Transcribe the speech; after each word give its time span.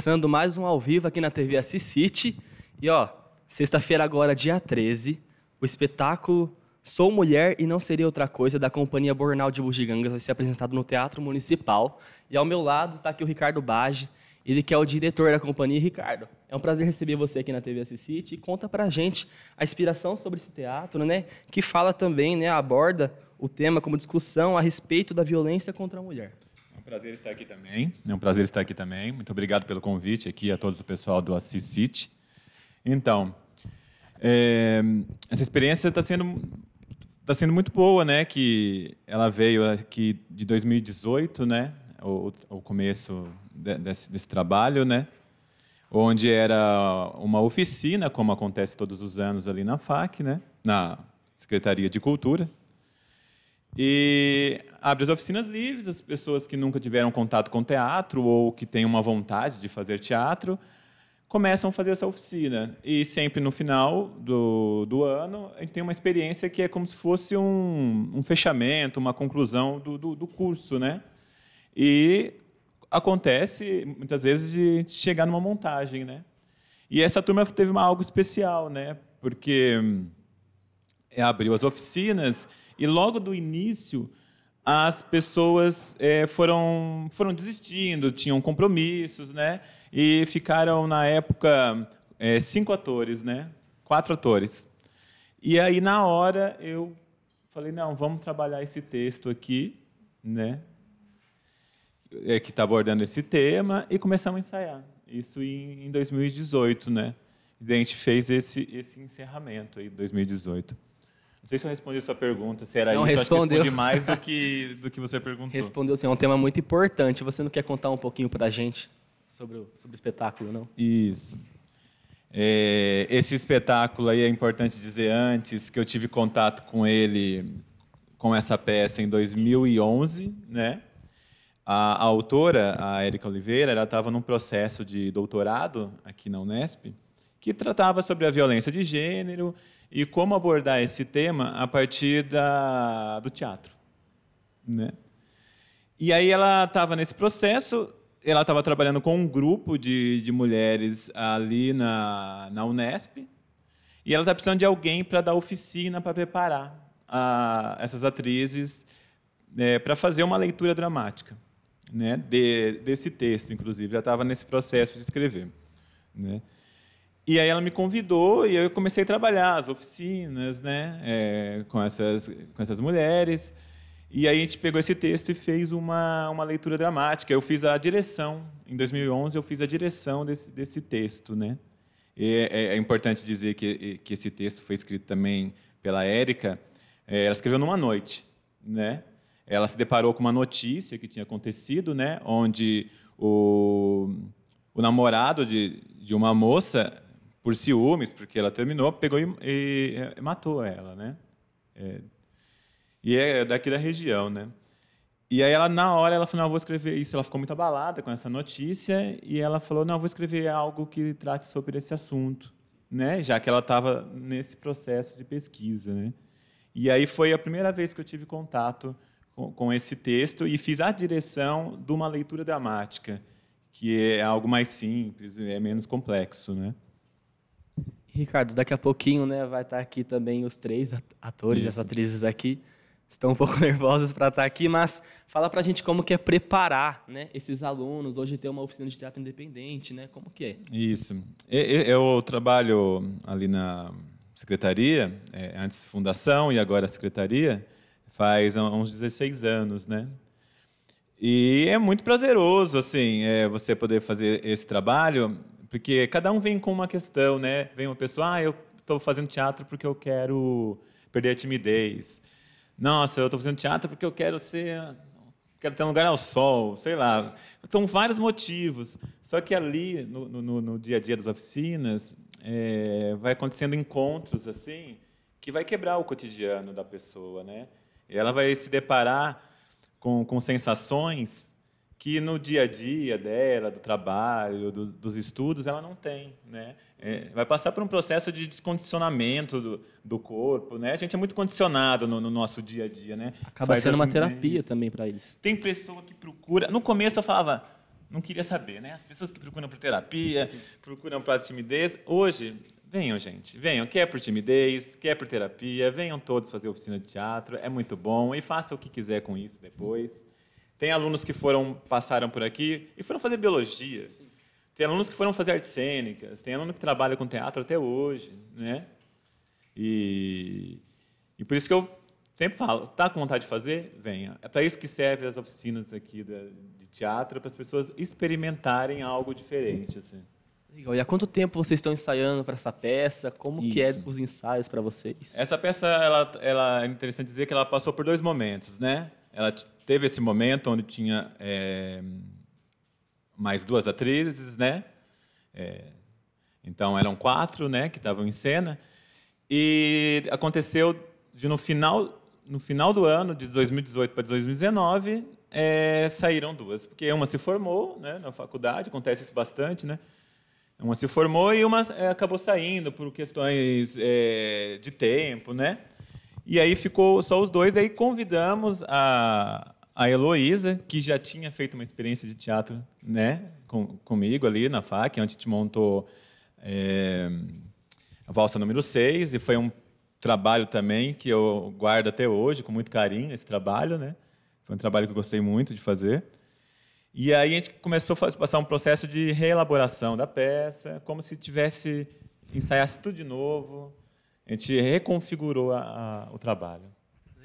começando 0.00 0.26
mais 0.30 0.56
um 0.56 0.64
ao 0.64 0.80
vivo 0.80 1.06
aqui 1.06 1.20
na 1.20 1.30
TV 1.30 1.58
Assis 1.58 1.82
City. 1.82 2.34
E 2.80 2.88
ó, 2.88 3.06
sexta-feira 3.46 4.02
agora, 4.02 4.34
dia 4.34 4.58
13, 4.58 5.20
o 5.60 5.64
espetáculo 5.66 6.56
Sou 6.82 7.12
Mulher 7.12 7.54
e 7.58 7.66
Não 7.66 7.78
Seria 7.78 8.06
Outra 8.06 8.26
Coisa, 8.26 8.58
da 8.58 8.70
Companhia 8.70 9.12
Bornal 9.12 9.50
de 9.50 9.60
Bugigangas, 9.60 10.10
vai 10.10 10.18
ser 10.18 10.32
apresentado 10.32 10.74
no 10.74 10.82
Teatro 10.82 11.20
Municipal. 11.20 12.00
E 12.30 12.36
ao 12.38 12.46
meu 12.46 12.62
lado 12.62 12.96
está 12.96 13.10
aqui 13.10 13.22
o 13.22 13.26
Ricardo 13.26 13.60
Bage, 13.60 14.08
ele 14.46 14.62
que 14.62 14.72
é 14.72 14.78
o 14.78 14.86
diretor 14.86 15.32
da 15.32 15.38
companhia. 15.38 15.78
Ricardo, 15.78 16.26
é 16.48 16.56
um 16.56 16.60
prazer 16.60 16.86
receber 16.86 17.16
você 17.16 17.40
aqui 17.40 17.52
na 17.52 17.60
TV 17.60 17.82
Assis 17.82 18.00
City. 18.00 18.36
E 18.36 18.38
conta 18.38 18.70
pra 18.70 18.88
gente 18.88 19.28
a 19.54 19.64
inspiração 19.64 20.16
sobre 20.16 20.40
esse 20.40 20.50
teatro, 20.50 21.04
né? 21.04 21.26
Que 21.50 21.60
fala 21.60 21.92
também, 21.92 22.36
né, 22.36 22.48
aborda 22.48 23.12
o 23.38 23.50
tema 23.50 23.82
como 23.82 23.98
discussão 23.98 24.56
a 24.56 24.62
respeito 24.62 25.12
da 25.12 25.22
violência 25.22 25.74
contra 25.74 26.00
a 26.00 26.02
mulher. 26.02 26.32
Um 26.80 26.82
prazer 26.82 27.12
estar 27.12 27.30
aqui 27.30 27.44
também. 27.44 27.92
É 28.08 28.14
um 28.14 28.18
prazer 28.18 28.42
estar 28.42 28.60
aqui 28.62 28.72
também. 28.72 29.12
Muito 29.12 29.30
obrigado 29.30 29.66
pelo 29.66 29.82
convite 29.82 30.30
aqui 30.30 30.50
a 30.50 30.56
todos 30.56 30.80
o 30.80 30.84
pessoal 30.84 31.20
do 31.20 31.34
Assis 31.34 31.62
City. 31.62 32.10
Então, 32.86 33.34
é, 34.18 34.80
essa 35.28 35.42
experiência 35.42 35.88
está 35.88 36.00
sendo 36.00 36.40
está 37.20 37.34
sendo 37.34 37.52
muito 37.52 37.70
boa, 37.70 38.02
né? 38.02 38.24
Que 38.24 38.96
ela 39.06 39.28
veio 39.28 39.70
aqui 39.70 40.18
de 40.30 40.46
2018, 40.46 41.44
né? 41.44 41.74
O, 42.02 42.32
o 42.48 42.62
começo 42.62 43.28
desse, 43.52 44.10
desse 44.10 44.26
trabalho, 44.26 44.86
né? 44.86 45.06
Onde 45.90 46.32
era 46.32 47.12
uma 47.16 47.42
oficina, 47.42 48.08
como 48.08 48.32
acontece 48.32 48.74
todos 48.74 49.02
os 49.02 49.18
anos 49.18 49.46
ali 49.46 49.64
na 49.64 49.76
FAC, 49.76 50.22
né? 50.22 50.40
Na 50.64 50.98
Secretaria 51.36 51.90
de 51.90 52.00
Cultura. 52.00 52.48
E 53.76 54.58
abre 54.80 55.04
as 55.04 55.08
oficinas 55.08 55.46
livres, 55.46 55.86
as 55.86 56.00
pessoas 56.00 56.46
que 56.46 56.56
nunca 56.56 56.80
tiveram 56.80 57.10
contato 57.10 57.50
com 57.50 57.62
teatro 57.62 58.22
ou 58.24 58.52
que 58.52 58.66
têm 58.66 58.84
uma 58.84 59.00
vontade 59.00 59.60
de 59.60 59.68
fazer 59.68 59.98
teatro 60.00 60.58
começam 61.30 61.70
a 61.70 61.72
fazer 61.72 61.92
essa 61.92 62.04
oficina. 62.08 62.76
E 62.82 63.04
sempre 63.04 63.40
no 63.40 63.52
final 63.52 64.08
do, 64.18 64.84
do 64.86 65.04
ano, 65.04 65.52
a 65.56 65.60
gente 65.60 65.72
tem 65.72 65.80
uma 65.80 65.92
experiência 65.92 66.50
que 66.50 66.60
é 66.60 66.66
como 66.66 66.84
se 66.84 66.96
fosse 66.96 67.36
um, 67.36 68.10
um 68.12 68.20
fechamento, 68.20 68.98
uma 68.98 69.14
conclusão 69.14 69.78
do, 69.78 69.96
do, 69.96 70.16
do, 70.16 70.26
curso. 70.26 70.76
Né? 70.76 71.00
E 71.74 72.32
acontece, 72.90 73.84
muitas 73.96 74.24
vezes, 74.24 74.50
de 74.50 74.84
chegar 74.88 75.24
numa 75.24 75.40
montagem. 75.40 76.04
Né? 76.04 76.24
E 76.90 77.00
essa 77.00 77.22
turma 77.22 77.46
teve 77.46 77.70
uma, 77.70 77.82
algo 77.82 78.02
especial, 78.02 78.68
né? 78.68 78.96
porque 79.20 79.78
é, 81.12 81.22
abriu 81.22 81.54
as 81.54 81.62
oficinas 81.62 82.48
e 82.80 82.86
logo 82.86 83.20
do 83.20 83.34
início 83.34 84.10
as 84.64 85.02
pessoas 85.02 85.94
é, 85.98 86.26
foram 86.26 87.08
foram 87.10 87.34
desistindo, 87.34 88.10
tinham 88.10 88.40
compromissos, 88.40 89.30
né? 89.30 89.60
E 89.92 90.24
ficaram 90.26 90.86
na 90.86 91.04
época 91.06 91.86
é, 92.18 92.40
cinco 92.40 92.72
atores, 92.72 93.22
né? 93.22 93.50
Quatro 93.84 94.14
atores. 94.14 94.66
E 95.42 95.60
aí 95.60 95.78
na 95.80 96.06
hora 96.06 96.56
eu 96.58 96.96
falei 97.50 97.70
não, 97.70 97.94
vamos 97.94 98.20
trabalhar 98.20 98.62
esse 98.62 98.80
texto 98.80 99.28
aqui, 99.28 99.78
né? 100.24 100.60
É, 102.24 102.40
que 102.40 102.50
está 102.50 102.62
abordando 102.62 103.02
esse 103.02 103.22
tema 103.22 103.86
e 103.90 103.98
começamos 103.98 104.38
a 104.38 104.40
ensaiar. 104.40 104.84
Isso 105.06 105.42
em, 105.42 105.84
em 105.86 105.90
2018, 105.90 106.90
né? 106.90 107.14
E 107.60 107.72
a 107.72 107.76
gente 107.76 107.94
fez 107.94 108.30
esse 108.30 108.66
esse 108.72 109.00
encerramento 109.00 109.80
aí, 109.80 109.90
2018. 109.90 110.89
Não 111.42 111.48
sei 111.48 111.58
se 111.58 111.64
eu 111.64 111.70
respondi 111.70 111.98
a 111.98 112.02
sua 112.02 112.14
pergunta, 112.14 112.66
se 112.66 112.78
era 112.78 112.94
não, 112.94 113.06
isso. 113.06 113.16
Respondeu. 113.16 113.42
Acho 113.42 113.48
que 113.48 113.54
respondi 113.54 113.70
mais 113.70 114.04
do 114.04 114.16
que, 114.16 114.74
do 114.82 114.90
que 114.90 115.00
você 115.00 115.18
perguntou. 115.18 115.52
Respondeu 115.52 115.96
sim, 115.96 116.06
é 116.06 116.10
um 116.10 116.16
tema 116.16 116.36
muito 116.36 116.60
importante. 116.60 117.24
Você 117.24 117.42
não 117.42 117.50
quer 117.50 117.62
contar 117.62 117.90
um 117.90 117.96
pouquinho 117.96 118.28
para 118.28 118.46
a 118.46 118.50
gente 118.50 118.90
sobre 119.26 119.56
o, 119.56 119.68
sobre 119.74 119.94
o 119.94 119.96
espetáculo, 119.96 120.52
não? 120.52 120.68
Isso. 120.76 121.38
É, 122.32 123.06
esse 123.10 123.34
espetáculo 123.34 124.08
aí 124.08 124.20
é 124.20 124.28
importante 124.28 124.78
dizer 124.78 125.10
antes 125.10 125.68
que 125.70 125.80
eu 125.80 125.84
tive 125.84 126.06
contato 126.06 126.62
com 126.70 126.86
ele, 126.86 127.50
com 128.16 128.34
essa 128.34 128.56
peça 128.56 129.02
em 129.02 129.08
2011, 129.08 130.32
né? 130.48 130.82
A, 131.64 131.94
a 131.94 132.04
autora, 132.04 132.76
a 132.78 133.02
Érica 133.02 133.28
Oliveira, 133.28 133.72
ela 133.72 133.84
estava 133.84 134.10
num 134.10 134.22
processo 134.22 134.84
de 134.84 135.10
doutorado 135.10 135.92
aqui 136.04 136.28
na 136.28 136.40
Unesp, 136.40 136.94
que 137.40 137.54
tratava 137.54 138.02
sobre 138.02 138.26
a 138.26 138.30
violência 138.30 138.70
de 138.70 138.82
gênero 138.82 139.54
e 139.90 140.06
como 140.06 140.34
abordar 140.34 140.80
esse 140.80 141.04
tema 141.04 141.50
a 141.50 141.66
partir 141.66 142.22
da, 142.22 143.20
do 143.20 143.28
teatro. 143.28 143.72
Né? 144.66 144.92
E 145.98 146.12
aí 146.12 146.30
ela 146.30 146.64
estava 146.64 146.94
nesse 146.94 147.14
processo, 147.14 147.92
ela 148.24 148.42
estava 148.42 148.62
trabalhando 148.62 149.00
com 149.00 149.16
um 149.16 149.26
grupo 149.26 149.76
de, 149.76 150.20
de 150.22 150.30
mulheres 150.30 151.10
ali 151.14 151.72
na, 151.72 152.48
na 152.52 152.64
Unesp, 152.64 153.18
e 154.04 154.14
ela 154.14 154.22
está 154.22 154.34
precisando 154.34 154.58
de 154.58 154.64
alguém 154.64 155.04
para 155.04 155.20
dar 155.20 155.34
oficina, 155.34 156.00
para 156.00 156.14
preparar 156.14 156.92
a, 157.06 157.76
essas 157.80 158.04
atrizes 158.04 158.86
né, 159.52 159.78
para 159.78 159.96
fazer 159.96 160.22
uma 160.22 160.36
leitura 160.36 160.74
dramática 160.74 161.36
né, 161.92 162.16
de, 162.16 162.80
desse 162.84 163.10
texto, 163.10 163.52
inclusive. 163.52 163.92
Já 163.92 163.98
estava 163.98 164.24
nesse 164.24 164.46
processo 164.46 164.94
de 164.94 165.00
escrever. 165.00 165.48
Né? 166.14 166.40
E 167.30 167.38
aí 167.38 167.48
ela 167.48 167.60
me 167.60 167.70
convidou 167.70 168.44
e 168.44 168.56
eu 168.56 168.68
comecei 168.68 169.04
a 169.04 169.06
trabalhar 169.06 169.54
as 169.54 169.68
oficinas, 169.68 170.60
né, 170.60 171.00
é, 171.04 171.64
com 171.68 171.80
essas 171.80 172.26
com 172.26 172.60
essas 172.60 172.80
mulheres. 172.80 173.54
E 174.10 174.26
aí 174.26 174.36
a 174.36 174.40
gente 174.40 174.58
pegou 174.58 174.80
esse 174.80 174.96
texto 174.96 175.28
e 175.28 175.34
fez 175.34 175.70
uma 175.70 176.28
uma 176.28 176.42
leitura 176.42 176.76
dramática. 176.76 177.32
Eu 177.32 177.40
fiz 177.40 177.62
a 177.62 177.78
direção 177.78 178.44
em 178.66 178.76
2011. 178.76 179.36
Eu 179.36 179.44
fiz 179.44 179.60
a 179.60 179.66
direção 179.66 180.26
desse 180.26 180.50
desse 180.50 180.80
texto, 180.80 181.36
né. 181.36 181.56
É, 182.18 182.74
é, 182.74 182.76
importante 182.76 183.24
dizer 183.24 183.54
que 183.54 183.98
que 183.98 184.14
esse 184.14 184.28
texto 184.28 184.62
foi 184.64 184.74
escrito 184.74 185.06
também 185.06 185.54
pela 185.80 186.02
Érica. 186.02 186.58
É, 187.06 187.26
ela 187.26 187.32
escreveu 187.32 187.60
numa 187.60 187.76
noite, 187.76 188.26
né. 188.60 189.04
Ela 189.46 189.68
se 189.68 189.78
deparou 189.78 190.12
com 190.12 190.18
uma 190.18 190.32
notícia 190.32 190.98
que 190.98 191.06
tinha 191.06 191.22
acontecido, 191.22 191.94
né, 191.94 192.20
onde 192.24 192.90
o 193.16 194.16
o 194.74 194.82
namorado 194.82 195.46
de, 195.46 195.80
de 196.00 196.12
uma 196.12 196.34
moça 196.34 197.00
por 197.42 197.56
ciúmes, 197.56 198.12
porque 198.12 198.38
ela 198.38 198.50
terminou, 198.50 198.92
pegou 198.92 199.18
e, 199.18 199.24
e, 199.42 200.14
e 200.16 200.20
matou 200.20 200.62
ela, 200.64 200.94
né? 200.94 201.16
É, 201.74 202.00
e 203.02 203.16
é 203.16 203.44
daqui 203.44 203.70
da 203.70 203.78
região, 203.78 204.28
né? 204.28 204.48
E 205.30 205.42
aí 205.42 205.52
ela 205.52 205.68
na 205.68 205.94
hora 205.94 206.14
ela 206.16 206.26
falou, 206.26 206.44
não, 206.44 206.50
vou 206.50 206.56
escrever 206.56 206.96
isso. 206.98 207.14
Ela 207.14 207.22
ficou 207.22 207.38
muito 207.38 207.52
abalada 207.52 208.02
com 208.02 208.10
essa 208.10 208.28
notícia 208.28 209.18
e 209.22 209.40
ela 209.40 209.60
falou, 209.60 209.84
não, 209.84 209.98
vou 209.98 210.06
escrever 210.06 210.48
algo 210.48 210.86
que 210.86 211.14
trate 211.14 211.46
sobre 211.46 211.78
esse 211.78 211.94
assunto, 211.94 212.52
né? 212.90 213.22
Já 213.22 213.38
que 213.38 213.48
ela 213.48 213.60
estava 213.60 214.02
nesse 214.12 214.56
processo 214.56 215.16
de 215.16 215.24
pesquisa, 215.24 215.94
né? 215.94 216.12
E 216.74 216.90
aí 216.90 217.06
foi 217.06 217.32
a 217.32 217.38
primeira 217.38 217.70
vez 217.72 217.94
que 217.94 218.00
eu 218.00 218.04
tive 218.04 218.26
contato 218.26 218.94
com, 219.34 219.52
com 219.52 219.72
esse 219.72 219.96
texto 219.96 220.46
e 220.46 220.58
fiz 220.58 220.80
a 220.80 220.90
direção 220.90 221.80
de 221.80 221.92
uma 221.92 222.08
leitura 222.08 222.44
dramática, 222.44 223.22
que 223.72 224.14
é 224.16 224.22
algo 224.22 224.48
mais 224.48 224.68
simples, 224.68 225.38
é 225.38 225.60
menos 225.60 225.86
complexo, 225.86 226.54
né? 226.54 226.74
Ricardo, 228.12 228.54
daqui 228.54 228.74
a 228.74 228.78
pouquinho, 228.78 229.26
né, 229.26 229.46
vai 229.46 229.62
estar 229.62 229.78
aqui 229.78 230.02
também 230.02 230.44
os 230.44 230.56
três 230.56 230.92
atores 231.20 231.64
e 231.64 231.68
as 231.68 231.78
atrizes 231.78 232.24
aqui. 232.24 232.60
Estão 233.08 233.32
um 233.32 233.34
pouco 233.34 233.58
nervosos 233.60 234.12
para 234.12 234.28
estar 234.28 234.44
aqui, 234.44 234.68
mas 234.68 235.02
fala 235.26 235.50
para 235.50 235.60
a 235.60 235.62
gente 235.62 235.82
como 235.82 236.02
que 236.02 236.14
é 236.14 236.18
preparar, 236.18 237.04
né, 237.08 237.28
esses 237.34 237.62
alunos 237.62 238.16
hoje 238.16 238.38
ter 238.38 238.48
uma 238.48 238.62
oficina 238.62 238.88
de 238.88 238.96
teatro 238.96 239.20
independente, 239.20 239.92
né? 239.92 240.08
Como 240.08 240.30
que 240.30 240.44
é? 240.44 240.56
Isso. 240.70 241.20
Eu 241.48 242.22
trabalho 242.22 243.18
ali 243.24 243.48
na 243.48 243.92
secretaria, 244.34 245.20
é, 245.32 245.54
antes 245.56 245.82
fundação 245.82 246.52
e 246.52 246.58
agora 246.58 246.88
secretaria, 246.88 247.66
faz 248.12 248.56
uns 248.56 248.92
16 248.92 249.44
anos, 249.44 249.86
né? 249.86 250.08
E 251.20 251.66
é 251.68 251.76
muito 251.76 252.02
prazeroso, 252.02 252.78
assim, 252.78 253.22
é, 253.24 253.46
você 253.46 253.74
poder 253.74 254.00
fazer 254.00 254.40
esse 254.44 254.66
trabalho 254.66 255.38
porque 255.70 256.08
cada 256.08 256.32
um 256.32 256.40
vem 256.40 256.58
com 256.58 256.72
uma 256.72 256.88
questão, 256.88 257.38
né? 257.38 257.70
Vem 257.76 257.86
uma 257.86 257.94
pessoa, 257.94 258.34
ah, 258.34 258.42
eu 258.42 258.54
estou 258.76 258.98
fazendo 258.98 259.28
teatro 259.28 259.64
porque 259.64 259.86
eu 259.86 259.94
quero 259.94 260.76
perder 261.12 261.30
a 261.30 261.34
timidez. 261.36 262.20
Nossa, 262.76 263.20
eu 263.20 263.26
estou 263.26 263.38
fazendo 263.38 263.56
teatro 263.56 263.88
porque 263.88 264.04
eu 264.04 264.10
quero 264.10 264.40
ser, 264.40 264.96
quero 265.60 265.76
ter 265.76 265.84
um 265.84 265.88
lugar 265.88 266.06
ao 266.06 266.16
sol, 266.16 266.76
sei 266.76 266.96
lá. 266.96 267.36
Então, 267.62 267.86
vários 267.86 268.18
motivos. 268.18 268.98
Só 269.22 269.40
que 269.40 269.54
ali, 269.54 270.02
no, 270.02 270.28
no, 270.28 270.60
no 270.60 270.78
dia 270.78 270.96
a 270.96 271.00
dia 271.00 271.16
das 271.16 271.28
oficinas, 271.28 272.16
é, 272.42 273.14
vai 273.20 273.32
acontecendo 273.32 273.74
encontros 273.74 274.48
assim 274.48 274.98
que 275.40 275.52
vai 275.52 275.64
quebrar 275.64 275.98
o 275.98 276.04
cotidiano 276.04 276.72
da 276.72 276.84
pessoa, 276.84 277.44
né? 277.44 277.68
E 278.08 278.18
ela 278.18 278.32
vai 278.32 278.54
se 278.56 278.68
deparar 278.68 279.40
com, 280.00 280.24
com 280.24 280.40
sensações 280.40 281.54
que 282.00 282.18
no 282.18 282.38
dia 282.38 282.62
a 282.62 282.66
dia 282.66 283.18
dela, 283.18 283.70
do 283.70 283.78
trabalho, 283.78 284.72
do, 284.72 284.86
dos 284.86 285.18
estudos, 285.18 285.66
ela 285.66 285.82
não 285.82 285.94
tem. 285.94 286.32
Né? 286.46 286.74
É, 286.98 287.28
vai 287.28 287.44
passar 287.44 287.72
por 287.72 287.82
um 287.82 287.86
processo 287.86 288.32
de 288.32 288.46
descondicionamento 288.46 289.60
do, 289.60 289.80
do 290.02 290.18
corpo. 290.18 290.78
Né? 290.78 290.92
A 290.92 290.96
gente 290.96 291.14
é 291.14 291.18
muito 291.18 291.34
condicionado 291.34 292.08
no, 292.08 292.18
no 292.18 292.30
nosso 292.30 292.62
dia 292.62 292.86
a 292.86 292.88
dia. 292.88 293.18
Né? 293.18 293.34
Acaba 293.44 293.74
Faz 293.74 293.80
sendo 293.80 293.96
uma 293.96 294.06
terapia 294.06 294.62
também 294.62 294.90
para 294.90 295.06
eles. 295.06 295.38
Tem 295.42 295.54
pessoa 295.54 296.02
que 296.02 296.14
procura. 296.14 296.68
No 296.68 296.80
começo 296.80 297.18
eu 297.18 297.22
falava, 297.22 297.66
não 298.10 298.22
queria 298.22 298.44
saber, 298.44 298.80
né? 298.80 298.94
As 298.94 299.06
pessoas 299.06 299.30
que 299.30 299.38
procuram 299.38 299.68
por 299.68 299.76
terapia, 299.76 300.46
Sim. 300.46 300.58
procuram 300.80 301.20
por 301.20 301.38
timidez. 301.38 301.98
Hoje, 302.06 302.56
venham, 302.90 303.18
gente, 303.18 303.58
venham. 303.58 303.86
Quer 303.86 304.06
por 304.06 304.18
timidez, 304.18 304.94
quer 304.94 305.16
por 305.16 305.26
terapia, 305.26 305.90
venham 305.90 306.18
todos 306.18 306.50
fazer 306.50 306.66
oficina 306.66 306.98
de 306.98 307.08
teatro, 307.08 307.58
é 307.58 307.68
muito 307.68 307.94
bom. 307.94 308.34
E 308.34 308.40
faça 308.40 308.74
o 308.74 308.78
que 308.78 308.88
quiser 308.88 309.20
com 309.20 309.36
isso 309.36 309.60
depois. 309.60 310.24
Tem 310.80 310.90
alunos 310.90 311.22
que 311.22 311.34
foram 311.34 311.74
passaram 311.74 312.30
por 312.30 312.42
aqui 312.42 312.88
e 312.96 313.02
foram 313.02 313.20
fazer 313.20 313.36
biologia. 313.36 314.10
Sim. 314.10 314.30
Tem 314.74 314.86
alunos 314.86 315.10
que 315.10 315.14
foram 315.14 315.30
fazer 315.30 315.52
artes 315.52 315.68
cênicas, 315.68 316.40
tem 316.40 316.54
aluno 316.54 316.72
que 316.72 316.80
trabalha 316.80 317.18
com 317.18 317.26
teatro 317.26 317.60
até 317.60 317.78
hoje, 317.78 318.32
né? 318.56 318.86
E, 319.76 320.78
e 321.38 321.44
por 321.44 321.54
isso 321.54 321.68
que 321.68 321.74
eu 321.74 321.86
sempre 322.34 322.56
falo, 322.56 322.86
tá 322.86 323.10
com 323.10 323.20
vontade 323.20 323.44
de 323.44 323.50
fazer? 323.50 323.94
Venha. 324.02 324.38
É 324.40 324.48
para 324.48 324.62
isso 324.62 324.78
que 324.78 324.88
servem 324.88 325.28
as 325.28 325.36
oficinas 325.36 325.92
aqui 325.92 326.24
de 326.24 326.86
teatro, 326.86 327.42
para 327.42 327.48
as 327.48 327.54
pessoas 327.54 327.92
experimentarem 327.98 329.02
algo 329.02 329.34
diferente, 329.34 329.98
assim. 329.98 330.22
Legal. 330.74 330.94
E 330.94 331.00
há 331.00 331.04
quanto 331.04 331.26
tempo 331.26 331.62
vocês 331.62 331.76
estão 331.76 331.92
ensaiando 331.92 332.42
para 332.42 332.54
essa 332.54 332.72
peça? 332.72 333.30
Como 333.30 333.62
Isso. 333.62 333.72
que 333.74 333.82
é 333.82 333.94
os 334.06 334.18
ensaios 334.18 334.66
para 334.66 334.80
vocês? 334.80 335.34
Essa 335.36 335.58
peça, 335.58 335.86
ela, 335.86 336.32
ela 336.40 336.84
é 336.84 336.86
interessante 336.86 337.26
dizer 337.26 337.44
que 337.44 337.52
ela 337.52 337.66
passou 337.66 337.92
por 337.92 338.02
dois 338.04 338.22
momentos, 338.22 338.78
né? 338.78 339.10
Ela 339.32 339.54
teve 339.90 340.06
esse 340.06 340.20
momento 340.20 340.70
onde 340.70 340.84
tinha 340.84 341.32
é, 341.40 342.00
mais 343.36 343.64
duas 343.64 343.88
atrizes, 343.88 344.56
né? 344.56 344.84
É, 345.52 345.82
então 346.62 346.96
eram 346.96 347.16
quatro, 347.16 347.68
né, 347.68 347.88
que 347.88 347.98
estavam 347.98 348.24
em 348.24 348.30
cena. 348.30 348.78
E 349.50 350.22
aconteceu 350.30 350.94
de 351.34 351.48
no 351.48 351.58
final 351.58 352.22
no 352.46 352.60
final 352.60 352.92
do 352.92 353.04
ano 353.04 353.34
de 353.34 353.48
2018 353.48 354.14
para 354.14 354.22
2019 354.22 355.24
é, 355.50 356.06
saíram 356.08 356.54
duas, 356.54 356.86
porque 356.86 357.10
uma 357.10 357.26
se 357.26 357.36
formou, 357.36 357.98
né, 357.98 358.20
na 358.20 358.30
faculdade, 358.30 358.90
acontece 358.90 359.24
isso 359.24 359.34
bastante, 359.34 359.84
né? 359.84 359.98
Uma 360.78 360.94
se 360.94 361.08
formou 361.08 361.52
e 361.52 361.64
uma 361.64 361.80
é, 361.96 362.06
acabou 362.06 362.38
saindo 362.38 362.92
por 362.92 363.10
questões 363.10 363.96
é, 363.98 364.78
de 364.80 364.92
tempo, 364.92 365.52
né? 365.52 365.78
E 366.46 366.60
aí 366.60 366.76
ficou 366.76 367.20
só 367.22 367.40
os 367.40 367.50
dois. 367.50 367.72
Daí 367.72 367.88
convidamos 367.88 368.84
a, 368.88 369.74
a 369.94 370.08
Heloísa, 370.08 370.80
que 370.88 371.00
já 371.00 371.18
tinha 371.18 371.50
feito 371.50 371.74
uma 371.74 371.82
experiência 371.82 372.26
de 372.28 372.34
teatro 372.34 372.82
né, 373.02 373.50
com, 373.66 373.98
comigo 373.98 374.46
ali 374.46 374.68
na 374.68 374.82
FAC, 374.82 375.20
onde 375.20 375.32
a 375.32 375.34
gente 375.34 375.48
montou 375.48 376.08
é, 376.58 377.30
a 378.26 378.32
valsa 378.32 378.58
número 378.58 378.82
6, 378.82 379.34
e 379.34 379.38
foi 379.38 379.56
um 379.56 379.70
trabalho 380.20 380.66
também 380.66 381.14
que 381.14 381.28
eu 381.28 381.74
guardo 381.76 382.08
até 382.08 382.28
hoje, 382.28 382.62
com 382.62 382.70
muito 382.70 382.90
carinho, 382.90 383.32
esse 383.32 383.44
trabalho. 383.44 383.98
Né? 383.98 384.14
Foi 384.64 384.74
um 384.76 384.78
trabalho 384.78 385.06
que 385.06 385.10
eu 385.10 385.16
gostei 385.16 385.40
muito 385.40 385.74
de 385.74 385.80
fazer. 385.80 386.24
E 387.12 387.34
aí 387.34 387.52
a 387.52 387.54
gente 387.56 387.70
começou 387.70 388.16
a 388.20 388.32
passar 388.32 388.58
um 388.58 388.64
processo 388.64 389.08
de 389.08 389.32
reelaboração 389.32 390.16
da 390.16 390.26
peça, 390.26 391.02
como 391.04 391.22
se 391.22 391.36
tivesse 391.36 392.06
ensaiasse 392.54 393.00
tudo 393.00 393.16
de 393.16 393.24
novo. 393.24 393.92
A 394.46 394.52
gente 394.52 394.80
reconfigurou 394.80 395.72
a, 395.72 395.80
a, 396.28 396.32
o 396.32 396.38
trabalho. 396.38 396.84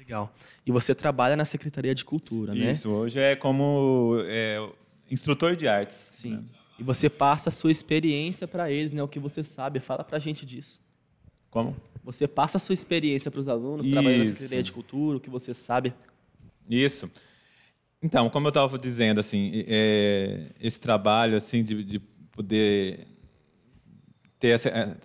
Legal. 0.06 0.32
E 0.64 0.70
você 0.70 0.94
trabalha 0.94 1.34
na 1.34 1.44
Secretaria 1.44 1.92
de 1.92 2.04
Cultura, 2.04 2.54
Isso, 2.54 2.64
né? 2.64 2.72
Isso, 2.72 2.90
hoje 2.90 3.18
é 3.18 3.34
como 3.34 4.22
é, 4.24 4.64
instrutor 5.10 5.56
de 5.56 5.66
artes. 5.66 5.96
Sim. 5.96 6.36
Né? 6.36 6.44
E 6.78 6.82
você 6.84 7.10
passa 7.10 7.48
a 7.48 7.52
sua 7.52 7.72
experiência 7.72 8.46
para 8.46 8.70
eles, 8.70 8.92
né? 8.92 9.02
O 9.02 9.08
que 9.08 9.18
você 9.18 9.42
sabe. 9.42 9.80
Fala 9.80 10.04
para 10.04 10.16
a 10.16 10.20
gente 10.20 10.46
disso. 10.46 10.80
Como? 11.50 11.74
Você 12.04 12.28
passa 12.28 12.58
a 12.58 12.60
sua 12.60 12.74
experiência 12.74 13.30
para 13.30 13.40
os 13.40 13.48
alunos, 13.48 13.84
Isso. 13.84 13.92
trabalhando 13.92 14.26
na 14.26 14.32
Secretaria 14.32 14.62
de 14.62 14.72
Cultura, 14.72 15.16
o 15.18 15.20
que 15.20 15.30
você 15.30 15.52
sabe. 15.52 15.92
Isso. 16.68 17.10
Então, 18.00 18.30
como 18.30 18.46
eu 18.46 18.50
estava 18.50 18.78
dizendo, 18.78 19.18
assim, 19.18 19.64
é, 19.66 20.50
esse 20.60 20.78
trabalho 20.78 21.36
assim 21.36 21.64
de, 21.64 21.82
de 21.82 21.98
poder 22.30 23.08
ter 24.38 24.48
essa, 24.48 24.68
é, 24.68 24.96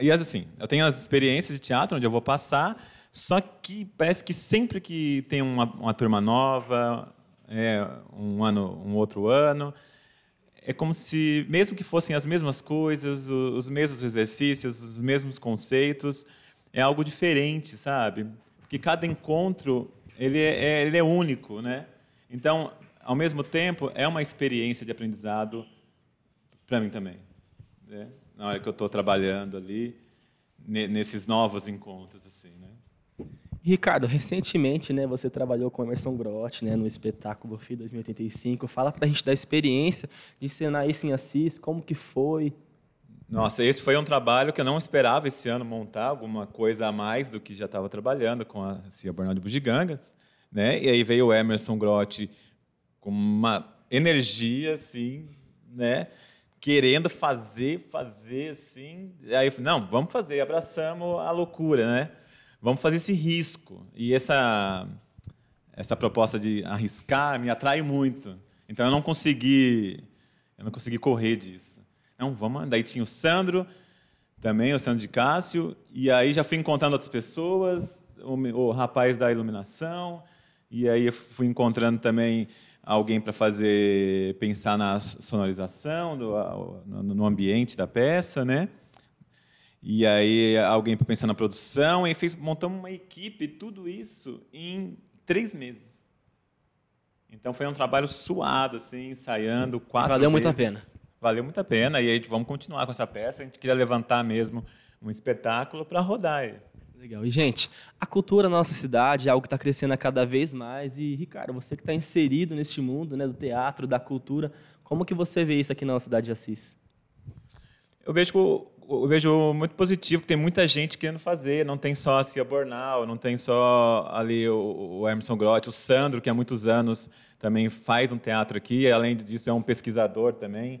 e 0.00 0.10
assim, 0.10 0.46
eu 0.58 0.68
tenho 0.68 0.84
as 0.84 1.00
experiências 1.00 1.58
de 1.58 1.64
teatro 1.64 1.96
onde 1.96 2.06
eu 2.06 2.10
vou 2.10 2.22
passar, 2.22 2.76
só 3.14 3.40
que 3.40 3.84
parece 3.96 4.24
que 4.24 4.34
sempre 4.34 4.80
que 4.80 5.22
tem 5.28 5.40
uma, 5.40 5.66
uma 5.66 5.94
turma 5.94 6.20
nova, 6.20 7.14
é, 7.46 7.88
um 8.12 8.42
ano, 8.42 8.82
um 8.84 8.96
outro 8.96 9.28
ano, 9.28 9.72
é 10.60 10.72
como 10.72 10.92
se, 10.92 11.46
mesmo 11.48 11.76
que 11.76 11.84
fossem 11.84 12.16
as 12.16 12.26
mesmas 12.26 12.60
coisas, 12.60 13.28
os 13.28 13.68
mesmos 13.68 14.02
exercícios, 14.02 14.82
os 14.82 14.98
mesmos 14.98 15.38
conceitos, 15.38 16.26
é 16.72 16.80
algo 16.80 17.04
diferente, 17.04 17.76
sabe? 17.76 18.26
Porque 18.58 18.80
cada 18.80 19.06
encontro 19.06 19.94
ele 20.18 20.40
é, 20.40 20.64
é 20.64 20.82
ele 20.84 20.98
é 20.98 21.02
único, 21.02 21.62
né? 21.62 21.86
Então, 22.28 22.72
ao 23.00 23.14
mesmo 23.14 23.44
tempo, 23.44 23.92
é 23.94 24.08
uma 24.08 24.22
experiência 24.22 24.84
de 24.84 24.90
aprendizado 24.90 25.64
para 26.66 26.80
mim 26.80 26.90
também. 26.90 27.18
Né? 27.86 28.08
Na 28.36 28.48
hora 28.48 28.58
que 28.58 28.68
eu 28.68 28.72
estou 28.72 28.88
trabalhando 28.88 29.56
ali, 29.56 29.96
nesses 30.66 31.28
novos 31.28 31.68
encontros. 31.68 32.26
assim, 32.26 32.50
né? 32.60 32.70
Ricardo, 33.62 34.06
recentemente 34.06 34.92
né, 34.92 35.06
você 35.06 35.30
trabalhou 35.30 35.70
com 35.70 35.82
Emerson 35.82 36.14
Grotti 36.14 36.64
né, 36.64 36.76
no 36.76 36.86
espetáculo 36.86 37.56
FI 37.56 37.76
2085. 37.76 38.66
Fala 38.68 38.92
para 38.92 39.06
a 39.06 39.08
gente 39.08 39.24
da 39.24 39.32
experiência 39.32 40.08
de 40.38 40.46
encenar 40.46 40.88
isso 40.88 41.06
em 41.06 41.12
Assis, 41.12 41.58
como 41.58 41.80
que 41.80 41.94
foi? 41.94 42.52
Nossa, 43.26 43.64
esse 43.64 43.80
foi 43.80 43.96
um 43.96 44.04
trabalho 44.04 44.52
que 44.52 44.60
eu 44.60 44.64
não 44.66 44.76
esperava 44.76 45.28
esse 45.28 45.48
ano 45.48 45.64
montar 45.64 46.04
alguma 46.04 46.46
coisa 46.46 46.88
a 46.88 46.92
mais 46.92 47.30
do 47.30 47.40
que 47.40 47.54
já 47.54 47.64
estava 47.64 47.88
trabalhando 47.88 48.44
com 48.44 48.62
a 48.62 48.80
Cia 48.90 49.12
Bornal 49.12 49.34
de 49.34 49.40
Bugigangas. 49.40 50.14
Né? 50.52 50.82
E 50.82 50.88
aí 50.88 51.02
veio 51.02 51.28
o 51.28 51.32
Emerson 51.32 51.78
Grotti 51.78 52.30
com 53.00 53.10
uma 53.10 53.74
energia, 53.90 54.74
assim, 54.74 55.28
né? 55.72 56.08
querendo 56.64 57.10
fazer, 57.10 57.78
fazer, 57.90 58.52
assim. 58.52 59.12
Aí 59.36 59.48
eu 59.48 59.52
falei, 59.52 59.66
não, 59.66 59.86
vamos 59.86 60.10
fazer, 60.10 60.40
abraçamos 60.40 61.20
a 61.20 61.30
loucura, 61.30 61.86
né? 61.86 62.10
Vamos 62.64 62.80
fazer 62.80 62.96
esse 62.96 63.12
risco. 63.12 63.86
E 63.94 64.14
essa, 64.14 64.88
essa 65.74 65.94
proposta 65.94 66.40
de 66.40 66.64
arriscar 66.64 67.38
me 67.38 67.50
atrai 67.50 67.82
muito. 67.82 68.38
Então 68.66 68.86
eu 68.86 68.90
não 68.90 69.02
consegui, 69.02 70.02
eu 70.56 70.64
não 70.64 70.72
consegui 70.72 70.96
correr 70.96 71.36
disso. 71.36 71.82
Não, 72.18 72.34
vamos. 72.34 72.66
Daí 72.70 72.82
tinha 72.82 73.04
o 73.04 73.06
Sandro, 73.06 73.66
também 74.40 74.72
o 74.72 74.80
Sandro 74.80 74.98
de 74.98 75.08
Cássio, 75.08 75.76
e 75.92 76.10
aí 76.10 76.32
já 76.32 76.42
fui 76.42 76.56
encontrando 76.56 76.94
outras 76.94 77.10
pessoas, 77.10 78.02
o, 78.22 78.32
o 78.32 78.72
rapaz 78.72 79.18
da 79.18 79.30
iluminação, 79.30 80.22
e 80.70 80.88
aí 80.88 81.10
fui 81.10 81.46
encontrando 81.46 81.98
também 81.98 82.48
alguém 82.82 83.20
para 83.20 83.34
fazer 83.34 84.38
pensar 84.38 84.78
na 84.78 85.00
sonorização 85.00 86.16
do, 86.16 86.32
no 86.86 87.26
ambiente 87.26 87.76
da 87.76 87.86
peça, 87.86 88.42
né? 88.42 88.70
E 89.86 90.06
aí 90.06 90.56
alguém 90.56 90.96
para 90.96 91.04
pensar 91.04 91.26
na 91.26 91.34
produção 91.34 92.06
e 92.06 92.14
fez 92.14 92.34
montamos 92.34 92.78
uma 92.78 92.90
equipe 92.90 93.46
tudo 93.46 93.86
isso 93.86 94.40
em 94.50 94.96
três 95.26 95.52
meses. 95.52 96.10
Então 97.30 97.52
foi 97.52 97.66
um 97.66 97.72
trabalho 97.74 98.08
suado 98.08 98.78
assim, 98.78 99.10
ensaiando 99.10 99.78
quatro. 99.78 100.08
Valeu 100.08 100.30
vezes. 100.30 100.32
muito 100.32 100.48
a 100.48 100.54
pena. 100.54 100.82
Valeu 101.20 101.44
muito 101.44 101.60
a 101.60 101.64
pena 101.64 102.00
e 102.00 102.10
aí 102.10 102.18
vamos 102.20 102.48
continuar 102.48 102.86
com 102.86 102.92
essa 102.92 103.06
peça. 103.06 103.42
A 103.42 103.44
gente 103.44 103.58
queria 103.58 103.74
levantar 103.74 104.24
mesmo 104.24 104.64
um 105.02 105.10
espetáculo 105.10 105.84
para 105.84 106.00
rodar. 106.00 106.62
Legal. 106.96 107.22
E, 107.26 107.30
gente, 107.30 107.70
a 108.00 108.06
cultura 108.06 108.48
na 108.48 108.56
nossa 108.56 108.72
cidade 108.72 109.28
é 109.28 109.32
algo 109.32 109.42
que 109.42 109.48
está 109.48 109.58
crescendo 109.58 109.96
cada 109.98 110.24
vez 110.24 110.54
mais. 110.54 110.96
E, 110.96 111.14
Ricardo, 111.14 111.52
você 111.52 111.76
que 111.76 111.82
está 111.82 111.92
inserido 111.92 112.54
neste 112.54 112.80
mundo 112.80 113.18
né, 113.18 113.26
do 113.26 113.34
teatro, 113.34 113.86
da 113.86 114.00
cultura, 114.00 114.50
como 114.82 115.04
que 115.04 115.12
você 115.12 115.44
vê 115.44 115.60
isso 115.60 115.70
aqui 115.70 115.84
na 115.84 116.00
cidade 116.00 116.24
de 116.26 116.32
Assis? 116.32 116.82
Eu 118.06 118.12
vejo, 118.12 118.32
eu 118.88 119.06
vejo 119.06 119.52
muito 119.52 119.74
positivo, 119.74 120.22
que 120.22 120.28
tem 120.28 120.36
muita 120.36 120.66
gente 120.66 120.98
querendo 120.98 121.18
fazer. 121.18 121.64
Não 121.64 121.76
tem 121.76 121.94
só 121.94 122.18
a 122.18 122.24
Cia 122.24 122.44
Bornal, 122.44 123.06
não 123.06 123.16
tem 123.16 123.36
só 123.36 124.08
ali 124.12 124.48
o, 124.48 125.00
o 125.00 125.08
Emerson 125.08 125.36
Grotti, 125.36 125.68
o 125.68 125.72
Sandro, 125.72 126.20
que 126.20 126.30
há 126.30 126.34
muitos 126.34 126.66
anos 126.66 127.08
também 127.38 127.68
faz 127.70 128.12
um 128.12 128.18
teatro 128.18 128.56
aqui. 128.56 128.90
Além 128.90 129.16
disso, 129.16 129.50
é 129.50 129.52
um 129.52 129.62
pesquisador 129.62 130.34
também. 130.34 130.80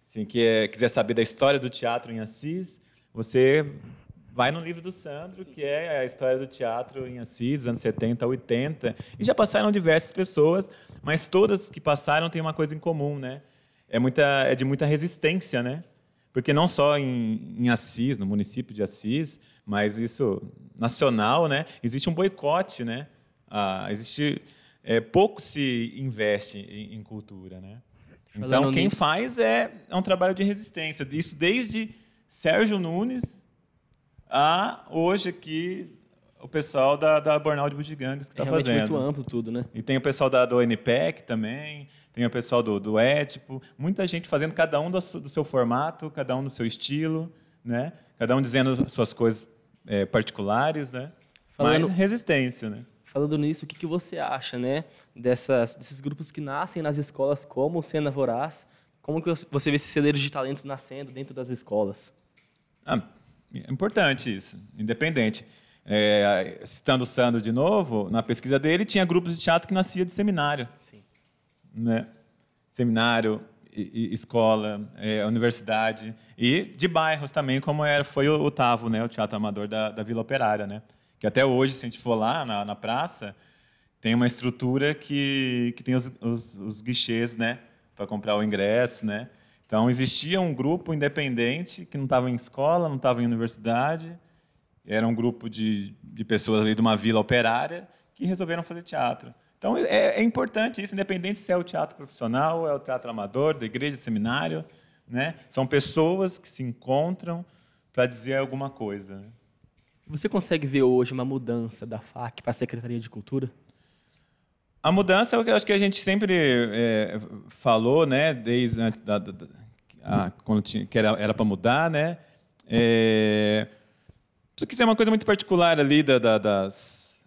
Assim, 0.00 0.24
que 0.24 0.44
é, 0.44 0.68
quiser 0.68 0.88
saber 0.88 1.14
da 1.14 1.22
história 1.22 1.58
do 1.58 1.70
teatro 1.70 2.12
em 2.12 2.20
Assis, 2.20 2.80
você 3.14 3.64
vai 4.30 4.50
no 4.50 4.60
livro 4.60 4.82
do 4.82 4.92
Sandro, 4.92 5.44
Sim. 5.44 5.50
que 5.52 5.64
é 5.64 6.00
a 6.00 6.04
história 6.04 6.38
do 6.38 6.46
teatro 6.46 7.06
em 7.06 7.18
Assis, 7.18 7.66
anos 7.66 7.80
70, 7.80 8.26
80. 8.26 8.96
E 9.18 9.24
já 9.24 9.34
passaram 9.34 9.70
diversas 9.70 10.12
pessoas, 10.12 10.70
mas 11.02 11.28
todas 11.28 11.70
que 11.70 11.80
passaram 11.80 12.28
têm 12.28 12.40
uma 12.40 12.54
coisa 12.54 12.74
em 12.74 12.78
comum, 12.78 13.18
né? 13.18 13.42
É, 13.88 13.98
muita, 13.98 14.22
é 14.22 14.54
de 14.54 14.64
muita 14.64 14.86
resistência, 14.86 15.62
né? 15.62 15.84
Porque 16.32 16.52
não 16.52 16.66
só 16.66 16.96
em, 16.98 17.56
em 17.58 17.68
Assis, 17.68 18.18
no 18.18 18.26
município 18.26 18.74
de 18.74 18.82
Assis, 18.82 19.40
mas 19.66 19.98
isso 19.98 20.42
nacional, 20.74 21.46
né? 21.46 21.66
Existe 21.82 22.08
um 22.08 22.14
boicote, 22.14 22.84
né? 22.84 23.06
Ah, 23.48 23.88
existe 23.90 24.40
é, 24.82 25.00
pouco 25.00 25.40
se 25.40 25.92
investe 25.96 26.58
em, 26.58 26.94
em 26.94 27.02
cultura, 27.02 27.60
né? 27.60 27.82
Então 28.34 28.70
quem 28.70 28.84
nisso. 28.84 28.96
faz 28.96 29.38
é, 29.38 29.70
é 29.88 29.94
um 29.94 30.02
trabalho 30.02 30.34
de 30.34 30.42
resistência. 30.42 31.06
Isso 31.10 31.36
desde 31.36 31.94
Sérgio 32.26 32.78
Nunes 32.78 33.46
a 34.28 34.86
hoje 34.90 35.28
aqui 35.28 35.90
o 36.42 36.48
pessoal 36.48 36.96
da, 36.96 37.20
da 37.20 37.38
Bornal 37.38 37.70
de 37.70 37.76
Bugigangas 37.76 38.28
que 38.28 38.32
está 38.34 38.42
É 38.42 38.44
realmente 38.44 38.66
fazendo. 38.66 38.90
muito 38.92 38.96
amplo 39.08 39.24
tudo, 39.24 39.50
né? 39.52 39.64
E 39.74 39.80
tem 39.82 39.96
o 39.96 40.00
pessoal 40.00 40.28
da, 40.28 40.44
do 40.44 40.60
NPEC 40.60 41.22
também, 41.22 41.88
tem 42.12 42.26
o 42.26 42.30
pessoal 42.30 42.62
do, 42.62 42.78
do 42.80 42.98
Étipo, 42.98 43.62
muita 43.78 44.06
gente 44.06 44.28
fazendo 44.28 44.52
cada 44.52 44.80
um 44.80 44.90
do, 44.90 44.98
do 44.98 45.28
seu 45.28 45.44
formato, 45.44 46.10
cada 46.10 46.36
um 46.36 46.44
do 46.44 46.50
seu 46.50 46.66
estilo, 46.66 47.32
né? 47.64 47.92
cada 48.18 48.36
um 48.36 48.42
dizendo 48.42 48.88
suas 48.90 49.12
coisas 49.12 49.48
é, 49.86 50.04
particulares, 50.04 50.92
né? 50.92 51.10
Falando- 51.56 51.88
Mas 51.88 51.96
resistência, 51.96 52.68
né? 52.70 52.84
Falando 53.04 53.36
nisso, 53.36 53.64
o 53.64 53.68
que, 53.68 53.74
que 53.76 53.86
você 53.86 54.16
acha, 54.18 54.58
né, 54.58 54.84
dessas, 55.14 55.76
desses 55.76 56.00
grupos 56.00 56.30
que 56.30 56.40
nascem 56.40 56.82
nas 56.82 56.96
escolas 56.96 57.44
como 57.44 57.78
o 57.78 57.82
Cena 57.82 58.10
Voraz? 58.10 58.66
Como 59.02 59.20
que 59.20 59.28
você 59.50 59.70
vê 59.70 59.76
esses 59.76 59.90
celeiros 59.90 60.20
de 60.20 60.30
talentos 60.30 60.64
nascendo 60.64 61.12
dentro 61.12 61.34
das 61.34 61.48
escolas? 61.50 62.10
Ah, 62.86 63.02
é 63.54 63.70
importante 63.70 64.34
isso, 64.34 64.56
independente. 64.78 65.44
É, 65.84 66.60
citando 66.64 67.02
o 67.04 67.06
Sandro 67.06 67.42
de 67.42 67.50
novo, 67.50 68.08
na 68.10 68.22
pesquisa 68.22 68.58
dele 68.58 68.84
tinha 68.84 69.04
grupos 69.04 69.36
de 69.36 69.42
teatro 69.42 69.66
que 69.66 69.74
nascia 69.74 70.04
de 70.04 70.12
seminário. 70.12 70.68
Sim. 70.78 71.02
né? 71.74 72.06
Seminário, 72.70 73.42
e- 73.74 74.10
e- 74.10 74.14
escola, 74.14 74.88
é, 74.96 75.24
universidade 75.26 76.14
e 76.38 76.62
de 76.76 76.86
bairros 76.86 77.32
também, 77.32 77.60
como 77.60 77.84
era, 77.84 78.04
foi 78.04 78.28
o, 78.28 78.40
o 78.42 78.50
Tavo, 78.50 78.88
né? 78.88 79.02
O 79.02 79.08
Teatro 79.08 79.36
Amador 79.36 79.66
da, 79.66 79.90
da 79.90 80.02
Vila 80.02 80.20
Operária, 80.20 80.66
né? 80.66 80.82
Que 81.18 81.26
até 81.26 81.44
hoje, 81.44 81.72
se 81.74 81.84
a 81.84 81.88
gente 81.88 81.98
for 82.00 82.14
lá 82.14 82.44
na, 82.44 82.64
na 82.64 82.76
praça, 82.76 83.34
tem 84.00 84.14
uma 84.14 84.26
estrutura 84.26 84.94
que, 84.94 85.72
que 85.76 85.82
tem 85.82 85.94
os, 85.94 86.10
os, 86.20 86.54
os 86.54 86.80
guichês, 86.80 87.36
né? 87.36 87.58
Para 87.96 88.06
comprar 88.06 88.36
o 88.36 88.42
ingresso, 88.42 89.04
né? 89.06 89.28
Então 89.66 89.88
existia 89.88 90.40
um 90.40 90.52
grupo 90.54 90.92
independente 90.92 91.86
que 91.86 91.96
não 91.96 92.04
estava 92.04 92.30
em 92.30 92.34
escola, 92.34 92.88
não 92.88 92.96
estava 92.96 93.22
em 93.22 93.26
universidade, 93.26 94.18
era 94.86 95.06
um 95.06 95.14
grupo 95.14 95.48
de, 95.48 95.94
de 96.02 96.24
pessoas 96.24 96.62
ali 96.62 96.74
de 96.74 96.80
uma 96.80 96.96
vila 96.96 97.20
operária 97.20 97.88
que 98.14 98.26
resolveram 98.26 98.62
fazer 98.62 98.82
teatro. 98.82 99.32
Então 99.58 99.76
é, 99.76 100.16
é 100.18 100.22
importante 100.22 100.82
isso, 100.82 100.94
independente 100.94 101.38
se 101.38 101.52
é 101.52 101.56
o 101.56 101.62
teatro 101.62 101.96
profissional, 101.96 102.66
é 102.68 102.74
o 102.74 102.78
teatro 102.80 103.08
amador, 103.10 103.54
da 103.56 103.64
igreja, 103.64 103.96
seminário, 103.96 104.64
né? 105.06 105.34
São 105.48 105.66
pessoas 105.66 106.36
que 106.38 106.48
se 106.48 106.62
encontram 106.62 107.44
para 107.92 108.06
dizer 108.06 108.36
alguma 108.36 108.68
coisa. 108.70 109.16
né? 109.20 109.28
Você 110.08 110.28
consegue 110.28 110.66
ver 110.66 110.82
hoje 110.82 111.12
uma 111.12 111.24
mudança 111.24 111.86
da 111.86 111.98
FAC 112.00 112.42
para 112.42 112.50
a 112.50 112.54
Secretaria 112.54 112.98
de 112.98 113.08
Cultura? 113.08 113.50
A 114.82 114.90
mudança 114.90 115.36
é 115.36 115.38
o 115.38 115.44
que 115.44 115.50
eu 115.50 115.54
acho 115.54 115.64
que 115.64 115.72
a 115.72 115.78
gente 115.78 116.00
sempre 116.00 116.34
é, 116.36 117.20
falou, 117.50 118.04
né? 118.04 118.34
Desde 118.34 118.80
antes 118.80 118.98
da, 119.00 119.16
da- 119.18 119.30
da- 119.32 119.46
a- 120.02 120.30
quando 120.42 120.60
tinha, 120.60 120.84
que 120.84 120.98
era 120.98 121.32
para 121.32 121.44
mudar, 121.44 121.88
né? 121.88 122.18
É, 122.66 123.68
isso 124.56 124.64
aqui 124.64 124.80
é 124.80 124.84
uma 124.84 124.96
coisa 124.96 125.10
muito 125.10 125.24
particular 125.24 125.80
ali 125.80 126.02
da, 126.02 126.18
da, 126.18 126.38
das, 126.38 127.26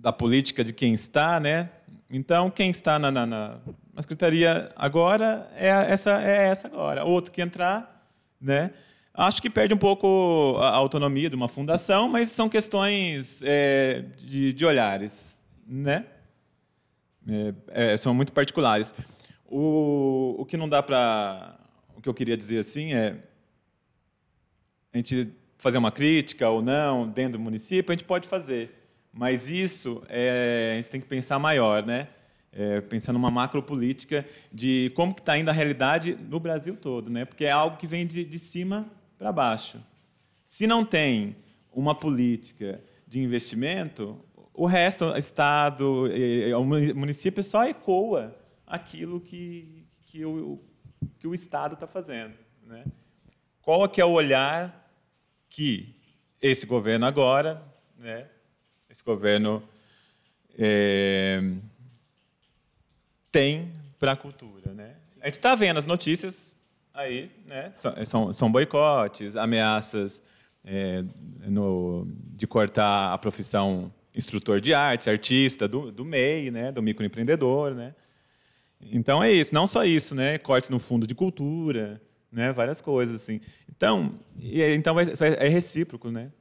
da 0.00 0.12
política 0.12 0.62
de 0.62 0.72
quem 0.72 0.92
está, 0.92 1.40
né? 1.40 1.70
Então, 2.10 2.50
quem 2.50 2.70
está 2.70 2.98
na, 2.98 3.10
na, 3.10 3.24
na, 3.24 3.58
na 3.94 4.02
secretaria 4.02 4.70
agora 4.76 5.50
é 5.56 5.68
essa, 5.68 6.22
é 6.22 6.48
essa 6.48 6.68
agora. 6.68 7.04
Outro 7.04 7.32
que 7.32 7.40
entrar, 7.40 8.06
né? 8.38 8.72
Acho 9.14 9.40
que 9.40 9.48
perde 9.48 9.72
um 9.72 9.78
pouco 9.78 10.58
a 10.60 10.68
autonomia 10.68 11.30
de 11.30 11.36
uma 11.36 11.48
fundação, 11.48 12.08
mas 12.08 12.30
são 12.30 12.48
questões 12.48 13.42
é, 13.44 14.04
de, 14.18 14.52
de 14.52 14.64
olhares, 14.64 15.42
né? 15.66 16.04
É, 17.26 17.92
é, 17.92 17.96
são 17.96 18.12
muito 18.12 18.32
particulares. 18.32 18.94
O, 19.46 20.36
o 20.38 20.44
que 20.44 20.56
não 20.56 20.68
dá 20.68 20.82
para. 20.82 21.58
O 21.96 22.00
que 22.02 22.08
eu 22.08 22.14
queria 22.14 22.36
dizer 22.36 22.58
assim 22.58 22.92
é. 22.92 23.16
A 24.92 24.98
gente 24.98 25.32
fazer 25.62 25.78
uma 25.78 25.92
crítica 25.92 26.48
ou 26.48 26.60
não 26.60 27.08
dentro 27.08 27.34
do 27.34 27.38
município, 27.38 27.92
a 27.92 27.94
gente 27.94 28.04
pode 28.04 28.26
fazer. 28.26 28.88
Mas 29.12 29.48
isso 29.48 30.02
é, 30.08 30.72
a 30.72 30.76
gente 30.78 30.90
tem 30.90 31.00
que 31.00 31.06
pensar 31.06 31.38
maior, 31.38 31.86
né? 31.86 32.08
É, 32.52 32.80
pensar 32.80 33.12
numa 33.12 33.30
macropolítica 33.30 34.26
de 34.52 34.90
como 34.96 35.12
está 35.12 35.38
indo 35.38 35.48
a 35.48 35.52
realidade 35.52 36.18
no 36.28 36.40
Brasil 36.40 36.76
todo, 36.76 37.08
né? 37.08 37.24
Porque 37.24 37.44
é 37.44 37.52
algo 37.52 37.76
que 37.76 37.86
vem 37.86 38.04
de, 38.04 38.24
de 38.24 38.38
cima 38.40 38.90
para 39.16 39.30
baixo. 39.30 39.78
Se 40.44 40.66
não 40.66 40.84
tem 40.84 41.36
uma 41.72 41.94
política 41.94 42.82
de 43.06 43.20
investimento, 43.20 44.18
o 44.52 44.66
resto, 44.66 45.16
Estado, 45.16 46.10
o 46.58 46.64
muni- 46.64 46.92
município 46.92 47.44
só 47.44 47.64
ecoa 47.64 48.36
aquilo 48.66 49.20
que, 49.20 49.86
que, 50.00 50.24
o, 50.24 50.58
que 51.20 51.28
o 51.28 51.34
Estado 51.34 51.74
está 51.74 51.86
fazendo. 51.86 52.34
Né? 52.66 52.84
Qual 53.62 53.84
é 53.84 53.88
que 53.88 54.00
é 54.00 54.04
o 54.04 54.10
olhar 54.10 54.81
que 55.52 55.94
esse 56.40 56.64
governo 56.66 57.04
agora, 57.04 57.62
né, 57.98 58.26
esse 58.90 59.04
governo 59.04 59.62
eh, 60.58 61.42
tem 63.30 63.70
para 63.98 64.12
a 64.12 64.16
cultura? 64.16 64.72
Né? 64.72 64.96
A 65.20 65.26
gente 65.26 65.36
está 65.36 65.54
vendo 65.54 65.78
as 65.78 65.86
notícias 65.86 66.56
aí, 66.92 67.30
né? 67.46 67.72
São, 68.06 68.32
são 68.32 68.50
boicotes, 68.50 69.36
ameaças 69.36 70.22
é, 70.64 71.04
no, 71.46 72.08
de 72.34 72.46
cortar 72.46 73.12
a 73.12 73.18
profissão 73.18 73.92
instrutor 74.14 74.60
de 74.60 74.74
arte, 74.74 75.08
artista 75.08 75.68
do, 75.68 75.92
do 75.92 76.04
MEI, 76.04 76.50
né? 76.50 76.72
do 76.72 76.82
microempreendedor. 76.82 77.74
Né? 77.74 77.94
Então 78.80 79.22
é 79.22 79.30
isso, 79.30 79.54
não 79.54 79.66
só 79.66 79.84
isso, 79.84 80.14
né? 80.14 80.38
cortes 80.38 80.70
no 80.70 80.78
fundo 80.78 81.06
de 81.06 81.14
cultura, 81.14 82.00
né? 82.32 82.52
várias 82.52 82.80
coisas 82.80 83.22
assim. 83.22 83.40
Então, 83.68 84.14
e, 84.38 84.62
então 84.74 84.94
vai- 84.94 85.12
é 85.38 85.48
recíproco. 85.48 86.10
Né? 86.10 86.32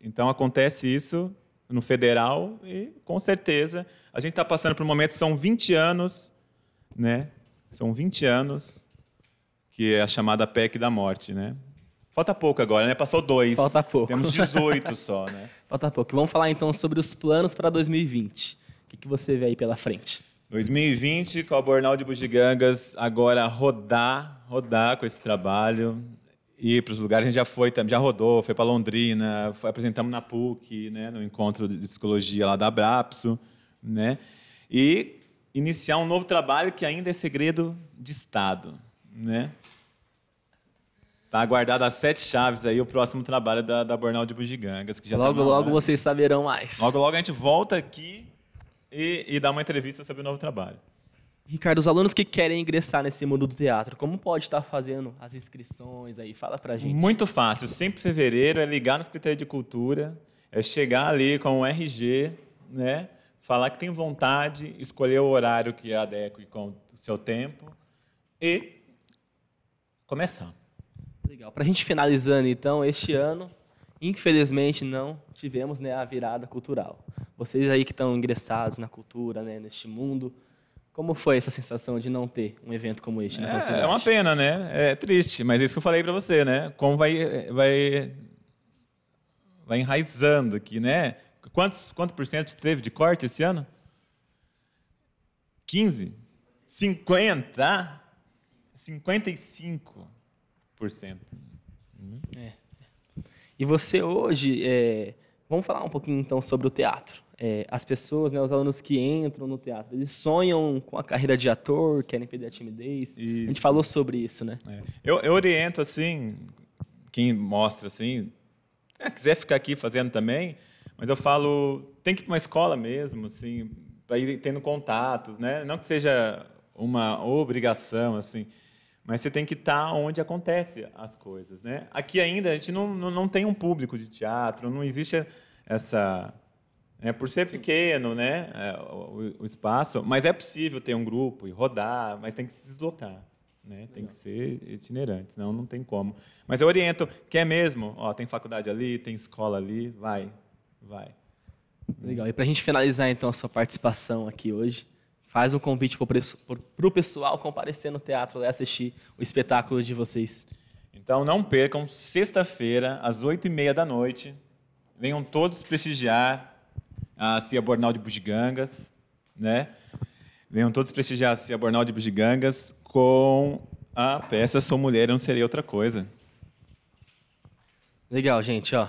Então 0.00 0.28
acontece 0.28 0.86
isso 0.86 1.34
no 1.68 1.82
federal 1.82 2.58
e, 2.64 2.92
com 3.04 3.18
certeza, 3.20 3.86
a 4.12 4.20
gente 4.20 4.30
está 4.32 4.44
passando 4.44 4.74
por 4.74 4.82
um 4.82 4.86
momento, 4.86 5.10
são 5.12 5.36
20 5.36 5.74
anos, 5.74 6.32
né? 6.96 7.28
são 7.70 7.92
20 7.92 8.24
anos 8.24 8.84
que 9.72 9.92
é 9.94 10.00
a 10.00 10.06
chamada 10.06 10.46
PEC 10.46 10.78
da 10.78 10.88
morte, 10.88 11.34
né? 11.34 11.54
Falta 12.10 12.34
pouco 12.34 12.62
agora, 12.62 12.86
né? 12.86 12.94
Passou 12.94 13.20
dois. 13.20 13.56
Falta 13.56 13.82
pouco. 13.82 14.06
Temos 14.06 14.32
18 14.32 14.96
só, 14.96 15.26
né? 15.26 15.50
Falta 15.68 15.90
pouco. 15.90 16.16
Vamos 16.16 16.30
falar 16.30 16.48
então 16.50 16.72
sobre 16.72 16.98
os 16.98 17.12
planos 17.12 17.52
para 17.52 17.68
2020. 17.68 18.54
O 18.54 18.88
que, 18.88 18.96
que 18.96 19.06
você 19.06 19.36
vê 19.36 19.44
aí 19.46 19.56
pela 19.56 19.76
frente? 19.76 20.24
2020, 20.48 21.42
com 21.42 21.56
a 21.56 21.62
Bornal 21.62 21.96
de 21.96 22.04
Bugigangas, 22.04 22.94
agora 22.96 23.44
rodar, 23.46 24.44
rodar 24.46 24.96
com 24.96 25.04
esse 25.04 25.20
trabalho, 25.20 26.04
ir 26.56 26.82
para 26.82 26.92
os 26.92 27.00
lugares. 27.00 27.26
A 27.26 27.30
gente 27.30 27.34
já 27.34 27.44
foi, 27.44 27.72
já 27.88 27.98
rodou, 27.98 28.42
foi 28.44 28.54
para 28.54 28.64
Londrina, 28.64 29.52
foi, 29.54 29.70
apresentamos 29.70 30.10
na 30.10 30.22
PUC, 30.22 30.90
né, 30.90 31.10
no 31.10 31.20
encontro 31.20 31.66
de 31.66 31.88
psicologia 31.88 32.46
lá 32.46 32.54
da 32.54 32.68
Abrapso, 32.68 33.36
né? 33.82 34.18
E 34.70 35.16
iniciar 35.52 35.98
um 35.98 36.06
novo 36.06 36.24
trabalho 36.24 36.70
que 36.70 36.86
ainda 36.86 37.10
é 37.10 37.12
segredo 37.12 37.76
de 37.98 38.12
Estado, 38.12 38.78
né? 39.12 39.50
Tá 41.28 41.40
aguardado 41.40 41.82
as 41.82 41.94
sete 41.94 42.20
chaves 42.20 42.64
aí 42.64 42.80
o 42.80 42.86
próximo 42.86 43.24
trabalho 43.24 43.64
da, 43.64 43.82
da 43.82 43.96
Bornal 43.96 44.24
de 44.24 44.32
Bugigangas, 44.32 45.00
que 45.00 45.08
já 45.08 45.16
tá 45.18 45.24
logo, 45.24 45.40
na 45.40 45.44
logo 45.44 45.70
vocês 45.70 46.00
saberão 46.00 46.44
mais. 46.44 46.78
Logo, 46.78 46.98
logo 46.98 47.14
a 47.14 47.18
gente 47.18 47.32
volta 47.32 47.76
aqui 47.76 48.24
e, 48.90 49.24
e 49.28 49.40
dá 49.40 49.50
uma 49.50 49.62
entrevista 49.62 50.04
sobre 50.04 50.20
o 50.22 50.24
novo 50.24 50.38
trabalho. 50.38 50.78
Ricardo, 51.44 51.78
os 51.78 51.86
alunos 51.86 52.12
que 52.12 52.24
querem 52.24 52.60
ingressar 52.60 53.02
nesse 53.02 53.24
mundo 53.24 53.46
do 53.46 53.54
teatro, 53.54 53.96
como 53.96 54.18
pode 54.18 54.44
estar 54.44 54.62
fazendo 54.62 55.14
as 55.20 55.32
inscrições 55.32 56.18
aí? 56.18 56.34
Fala 56.34 56.58
pra 56.58 56.76
gente. 56.76 56.94
Muito 56.94 57.24
fácil. 57.24 57.68
Sempre 57.68 58.00
em 58.00 58.02
fevereiro 58.02 58.58
é 58.58 58.66
ligar 58.66 58.98
na 58.98 59.04
Secretaria 59.04 59.36
de 59.36 59.46
Cultura, 59.46 60.20
é 60.50 60.60
chegar 60.62 61.08
ali 61.08 61.38
com 61.38 61.60
o 61.60 61.66
RG, 61.66 62.32
né? 62.68 63.08
falar 63.46 63.70
que 63.70 63.78
tem 63.78 63.90
vontade, 63.90 64.74
escolher 64.76 65.20
o 65.20 65.26
horário 65.26 65.72
que 65.72 65.94
adequa 65.94 66.44
com 66.50 66.70
o 66.70 66.96
seu 66.96 67.16
tempo 67.16 67.70
e 68.40 68.82
começar. 70.04 70.52
Legal. 71.28 71.52
Pra 71.52 71.62
gente 71.62 71.84
finalizando 71.84 72.48
então, 72.48 72.84
este 72.84 73.12
ano, 73.12 73.48
infelizmente 74.00 74.84
não 74.84 75.22
tivemos 75.32 75.78
né, 75.78 75.94
a 75.94 76.04
virada 76.04 76.44
cultural. 76.48 77.05
Vocês 77.36 77.68
aí 77.68 77.84
que 77.84 77.92
estão 77.92 78.16
ingressados 78.16 78.78
na 78.78 78.88
cultura, 78.88 79.42
né, 79.42 79.60
neste 79.60 79.86
mundo, 79.86 80.34
como 80.92 81.14
foi 81.14 81.36
essa 81.36 81.50
sensação 81.50 82.00
de 82.00 82.08
não 82.08 82.26
ter 82.26 82.56
um 82.64 82.72
evento 82.72 83.02
como 83.02 83.20
este 83.20 83.40
nessa 83.40 83.60
cidade? 83.60 83.80
É, 83.80 83.84
é 83.84 83.86
uma 83.86 84.00
pena, 84.00 84.34
né? 84.34 84.70
É 84.72 84.96
triste, 84.96 85.44
mas 85.44 85.60
é 85.60 85.64
isso 85.64 85.74
que 85.74 85.78
eu 85.78 85.82
falei 85.82 86.02
para 86.02 86.12
você, 86.12 86.42
né? 86.42 86.72
Como 86.78 86.96
vai, 86.96 87.52
vai, 87.52 88.16
vai 89.66 89.80
enraizando 89.80 90.56
aqui, 90.56 90.80
né? 90.80 91.18
Quantos, 91.52 91.92
quanto 91.92 92.14
por 92.14 92.26
cento 92.26 92.56
teve 92.56 92.80
de 92.80 92.90
corte 92.90 93.26
esse 93.26 93.42
ano? 93.42 93.66
15? 95.66 96.14
50? 96.66 98.02
55%. 98.76 101.18
E 103.58 103.64
você 103.64 104.02
hoje, 104.02 104.62
é, 104.64 105.14
vamos 105.48 105.66
falar 105.66 105.84
um 105.84 105.88
pouquinho 105.88 106.20
então 106.20 106.40
sobre 106.42 106.66
o 106.66 106.70
teatro. 106.70 107.22
É, 107.38 107.66
as 107.70 107.84
pessoas, 107.84 108.32
né, 108.32 108.40
os 108.40 108.50
alunos 108.50 108.80
que 108.80 108.98
entram 108.98 109.46
no 109.46 109.58
teatro, 109.58 109.94
eles 109.94 110.10
sonham 110.10 110.82
com 110.84 110.96
a 110.96 111.04
carreira 111.04 111.36
de 111.36 111.50
ator, 111.50 112.02
querem 112.02 112.26
perder 112.26 112.46
a 112.46 112.50
timidez. 112.50 113.14
A 113.16 113.20
gente 113.20 113.52
Isso. 113.52 113.60
falou 113.60 113.84
sobre 113.84 114.16
isso, 114.16 114.42
né? 114.44 114.58
É. 114.66 114.80
Eu, 115.04 115.20
eu 115.20 115.34
oriento 115.34 115.82
assim, 115.82 116.34
quem 117.12 117.34
mostra 117.34 117.88
assim, 117.88 118.32
é, 118.98 119.10
quiser 119.10 119.34
ficar 119.34 119.56
aqui 119.56 119.76
fazendo 119.76 120.10
também, 120.10 120.56
Mas 120.96 121.08
eu 121.08 121.16
falo, 121.16 121.82
tem 122.02 122.14
que 122.14 122.22
ir 122.22 122.24
para 122.24 122.32
uma 122.32 122.38
escola 122.38 122.76
mesmo, 122.76 123.26
assim, 123.26 123.70
para 124.06 124.18
ir 124.18 124.38
tendo 124.38 124.60
contatos, 124.60 125.38
né? 125.38 125.64
Não 125.64 125.76
que 125.76 125.84
seja 125.84 126.46
uma 126.74 127.22
obrigação, 127.24 128.16
assim, 128.16 128.46
mas 129.06 129.20
você 129.20 129.30
tem 129.30 129.46
que 129.46 129.54
estar 129.54 129.86
tá 129.86 129.92
onde 129.92 130.20
acontece 130.20 130.86
as 130.94 131.14
coisas, 131.16 131.62
né? 131.62 131.86
Aqui 131.92 132.20
ainda 132.20 132.50
a 132.50 132.54
gente 132.54 132.72
não, 132.72 132.92
não, 132.92 133.10
não 133.10 133.28
tem 133.28 133.44
um 133.44 133.54
público 133.54 133.96
de 133.96 134.08
teatro, 134.08 134.68
não 134.68 134.82
existe 134.82 135.24
essa 135.64 136.34
é 137.00 137.12
por 137.12 137.28
ser 137.28 137.46
Sim. 137.46 137.58
pequeno, 137.58 138.14
né, 138.14 138.50
é, 138.54 138.80
o, 138.90 139.34
o, 139.40 139.44
espaço, 139.44 140.02
mas 140.02 140.24
é 140.24 140.32
possível 140.32 140.80
ter 140.80 140.94
um 140.94 141.04
grupo 141.04 141.46
e 141.46 141.50
rodar, 141.50 142.18
mas 142.18 142.34
tem 142.34 142.46
que 142.46 142.54
se 142.54 142.68
deslocar, 142.68 143.22
né? 143.62 143.86
Tem 143.92 144.06
que 144.06 144.16
ser 144.16 144.62
itinerante, 144.66 145.32
senão 145.32 145.52
não 145.52 145.66
tem 145.66 145.84
como. 145.84 146.16
Mas 146.46 146.62
eu 146.62 146.66
oriento, 146.66 147.06
quer 147.28 147.44
mesmo? 147.44 147.94
Ó, 147.98 148.14
tem 148.14 148.26
faculdade 148.26 148.70
ali, 148.70 148.98
tem 148.98 149.14
escola 149.14 149.58
ali, 149.58 149.88
vai, 149.90 150.32
vai. 150.80 151.14
Legal. 152.02 152.26
E 152.26 152.32
para 152.32 152.44
a 152.44 152.46
gente 152.46 152.62
finalizar 152.62 153.10
então 153.10 153.28
a 153.28 153.32
sua 153.32 153.48
participação 153.48 154.26
aqui 154.26 154.50
hoje, 154.50 154.86
faz 155.36 155.52
um 155.52 155.58
convite 155.58 155.98
para 155.98 156.86
o 156.86 156.90
pessoal 156.90 157.36
comparecer 157.36 157.92
no 157.92 157.98
teatro 157.98 158.40
e 158.40 158.46
assistir 158.46 158.94
o 159.18 159.22
espetáculo 159.22 159.82
de 159.82 159.92
vocês. 159.92 160.46
Então 160.94 161.26
não 161.26 161.44
percam, 161.44 161.86
sexta-feira, 161.86 162.98
às 163.02 163.22
oito 163.22 163.46
e 163.46 163.50
meia 163.50 163.74
da 163.74 163.84
noite, 163.84 164.34
venham 164.98 165.22
todos 165.22 165.62
prestigiar 165.62 166.56
a 167.18 167.38
Cia 167.42 167.60
Bornal 167.60 167.92
de 167.92 167.98
Bugigangas, 167.98 168.94
né? 169.36 169.68
Venham 170.50 170.72
todos 170.72 170.90
prestigiar 170.90 171.34
a 171.34 171.36
Cia 171.36 171.58
Bornal 171.58 171.84
de 171.84 171.92
Bugigangas 171.92 172.74
com 172.82 173.60
a 173.94 174.18
peça 174.18 174.58
Sou 174.62 174.78
Mulher, 174.78 175.08
Não 175.08 175.18
Serei 175.18 175.42
Outra 175.42 175.62
Coisa. 175.62 176.08
Legal, 178.10 178.42
gente, 178.42 178.74
ó. 178.74 178.88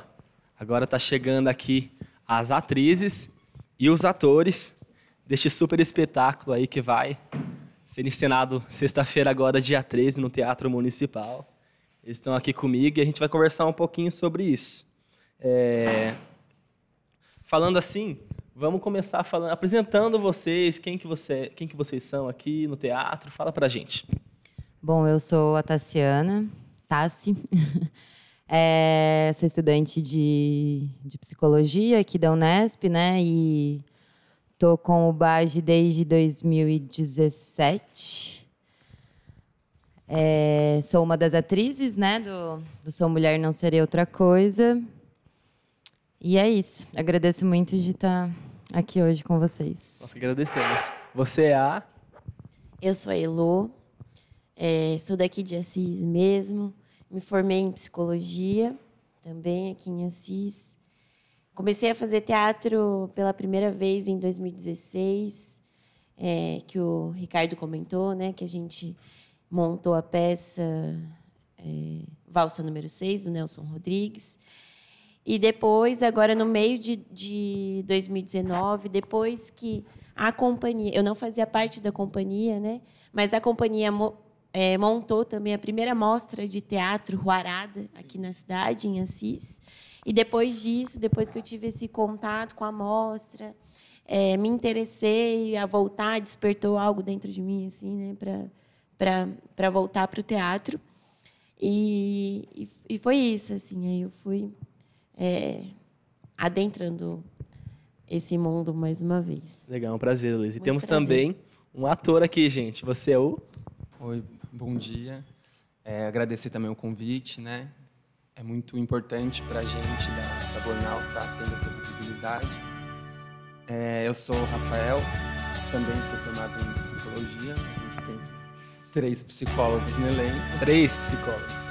Agora 0.57 0.85
está 0.85 0.97
chegando 0.97 1.49
aqui 1.49 1.91
as 2.25 2.51
atrizes 2.51 3.29
e 3.77 3.89
os 3.89 4.05
atores 4.05 4.76
deste 5.27 5.49
super 5.49 5.79
espetáculo 5.79 6.55
aí 6.55 6.65
que 6.65 6.81
vai 6.81 7.17
ser 7.85 8.05
encenado 8.07 8.63
sexta-feira 8.69 9.29
agora, 9.29 9.59
dia 9.59 9.83
13, 9.83 10.21
no 10.21 10.29
Teatro 10.29 10.69
Municipal. 10.69 11.45
Eles 12.03 12.17
estão 12.17 12.33
aqui 12.33 12.53
comigo 12.53 12.99
e 12.99 13.01
a 13.01 13.05
gente 13.05 13.19
vai 13.19 13.27
conversar 13.27 13.65
um 13.65 13.73
pouquinho 13.73 14.11
sobre 14.11 14.43
isso. 14.43 14.85
É... 15.39 16.13
Falando 17.41 17.77
assim, 17.77 18.17
vamos 18.55 18.81
começar 18.81 19.23
falando, 19.23 19.51
apresentando 19.51 20.17
vocês, 20.17 20.79
quem 20.79 20.97
que, 20.97 21.05
você, 21.05 21.51
quem 21.55 21.67
que 21.67 21.75
vocês 21.75 22.03
são 22.03 22.29
aqui 22.29 22.65
no 22.67 22.77
teatro. 22.77 23.29
Fala 23.29 23.51
pra 23.51 23.67
gente. 23.67 24.07
Bom, 24.81 25.05
eu 25.07 25.19
sou 25.19 25.55
a 25.57 25.63
Tassiana, 25.63 26.47
Tassi. 26.87 27.35
É, 28.49 29.29
sou 29.35 29.45
estudante 29.45 30.01
de, 30.01 30.87
de 31.03 31.17
psicologia 31.17 31.99
aqui 31.99 32.17
da 32.17 32.31
Unesp, 32.31 32.87
né? 32.87 33.21
E 33.21 33.83
tô 34.57 34.77
com 34.77 35.09
o 35.09 35.13
BAGE 35.13 35.61
desde 35.61 36.03
2017. 36.03 38.45
É, 40.07 40.79
sou 40.83 41.03
uma 41.03 41.17
das 41.17 41.33
atrizes, 41.33 41.97
né? 41.97 42.19
Do, 42.19 42.63
do 42.83 42.91
Sou 42.91 43.09
Mulher 43.09 43.37
Não 43.37 43.51
Seria 43.51 43.81
Outra 43.81 44.05
Coisa. 44.05 44.81
E 46.19 46.37
é 46.37 46.49
isso. 46.49 46.87
Agradeço 46.95 47.45
muito 47.45 47.77
de 47.77 47.91
estar 47.91 48.29
aqui 48.73 49.01
hoje 49.01 49.23
com 49.23 49.39
vocês. 49.39 49.99
Nós 50.01 50.15
agradecemos. 50.15 50.81
Você 51.13 51.43
é 51.43 51.55
a? 51.55 51.83
Eu 52.81 52.93
sou 52.93 53.11
a 53.11 53.17
Elo. 53.17 53.69
É, 54.55 54.97
sou 54.99 55.17
daqui 55.17 55.43
de 55.43 55.55
Assis 55.55 56.03
mesmo. 56.03 56.73
Me 57.11 57.21
formei 57.21 57.59
em 57.59 57.71
psicologia, 57.71 58.75
também 59.21 59.71
aqui 59.71 59.89
em 59.89 60.05
Assis. 60.05 60.76
Comecei 61.57 61.89
a 61.89 61.95
fazer 61.95 62.21
teatro 62.21 63.09
pela 63.15 63.33
primeira 63.33 63.71
vez 63.71 64.07
em 64.07 64.19
2016, 64.19 65.59
é, 66.15 66.61
que 66.67 66.79
o 66.79 67.09
Ricardo 67.09 67.55
comentou, 67.55 68.13
né, 68.13 68.31
que 68.31 68.43
a 68.43 68.47
gente 68.47 68.95
montou 69.49 69.95
a 69.95 70.03
peça 70.03 70.61
é, 71.57 72.01
Valsa 72.27 72.61
número 72.61 72.87
6, 72.87 73.23
do 73.23 73.31
Nelson 73.31 73.63
Rodrigues. 73.63 74.37
E 75.25 75.39
depois, 75.39 76.03
agora 76.03 76.35
no 76.35 76.45
meio 76.45 76.77
de, 76.77 76.97
de 77.11 77.83
2019, 77.87 78.87
depois 78.87 79.49
que 79.49 79.83
a 80.15 80.31
companhia, 80.31 80.91
eu 80.93 81.01
não 81.01 81.15
fazia 81.15 81.47
parte 81.47 81.81
da 81.81 81.91
companhia, 81.91 82.59
né? 82.59 82.81
Mas 83.11 83.33
a 83.33 83.41
companhia 83.41 83.91
é, 84.59 84.75
montou 84.75 85.23
também 85.23 85.53
a 85.53 85.59
primeira 85.59 85.93
mostra 85.93 86.47
de 86.47 86.61
teatro 86.61 87.15
Ruarada 87.15 87.87
aqui 87.93 88.17
na 88.17 88.33
cidade, 88.33 88.87
em 88.87 88.99
Assis. 88.99 89.61
E 90.03 90.11
depois 90.11 90.63
disso, 90.63 90.99
depois 90.99 91.29
que 91.29 91.37
eu 91.37 91.43
tive 91.43 91.67
esse 91.67 91.87
contato 91.87 92.55
com 92.55 92.65
a 92.65 92.71
mostra, 92.71 93.55
é, 94.03 94.35
me 94.35 94.49
interessei 94.49 95.55
a 95.55 95.67
voltar, 95.67 96.19
despertou 96.19 96.75
algo 96.75 97.03
dentro 97.03 97.31
de 97.31 97.39
mim, 97.39 97.67
assim, 97.67 97.95
né, 97.95 98.15
para 98.97 99.69
voltar 99.69 100.07
para 100.07 100.21
o 100.21 100.23
teatro. 100.23 100.81
E, 101.61 102.47
e, 102.55 102.95
e, 102.95 102.97
foi 102.97 103.15
isso, 103.15 103.53
assim, 103.53 103.87
aí 103.87 104.01
eu 104.01 104.09
fui 104.09 104.51
é, 105.15 105.65
adentrando 106.35 107.23
esse 108.09 108.35
mundo 108.39 108.73
mais 108.73 109.03
uma 109.03 109.21
vez. 109.21 109.67
Legal, 109.69 109.93
um 109.93 109.99
prazer, 109.99 110.35
Luiz. 110.35 110.55
E 110.55 110.59
temos 110.59 110.83
prazer. 110.83 111.07
também 111.07 111.35
um 111.75 111.85
ator 111.85 112.23
aqui, 112.23 112.49
gente. 112.49 112.83
Você 112.83 113.11
é 113.11 113.19
o? 113.19 113.37
Oi, 113.99 114.23
bom 114.51 114.75
dia. 114.75 115.23
É, 115.83 116.05
agradecer 116.07 116.49
também 116.49 116.69
o 116.69 116.75
convite, 116.75 117.39
né? 117.39 117.69
É 118.35 118.43
muito 118.43 118.77
importante 118.77 119.41
para 119.43 119.59
a 119.59 119.63
gente 119.63 120.07
da, 120.11 120.53
da 120.53 120.65
Bornal 120.65 121.01
estar 121.01 121.21
tá 121.21 121.37
tendo 121.37 121.53
essa 121.53 121.69
visibilidade. 121.69 122.47
É, 123.67 124.07
eu 124.07 124.13
sou 124.13 124.35
o 124.35 124.45
Rafael, 124.45 124.99
também 125.71 125.95
sou 125.95 126.17
formado 126.19 126.53
em 126.61 126.73
psicologia. 126.73 127.53
A 127.53 127.95
gente 127.95 128.05
tem 128.05 128.19
três 128.93 129.23
psicólogos 129.23 129.97
no 129.97 130.07
elenco. 130.07 130.59
Três 130.59 130.95
psicólogos. 130.95 131.67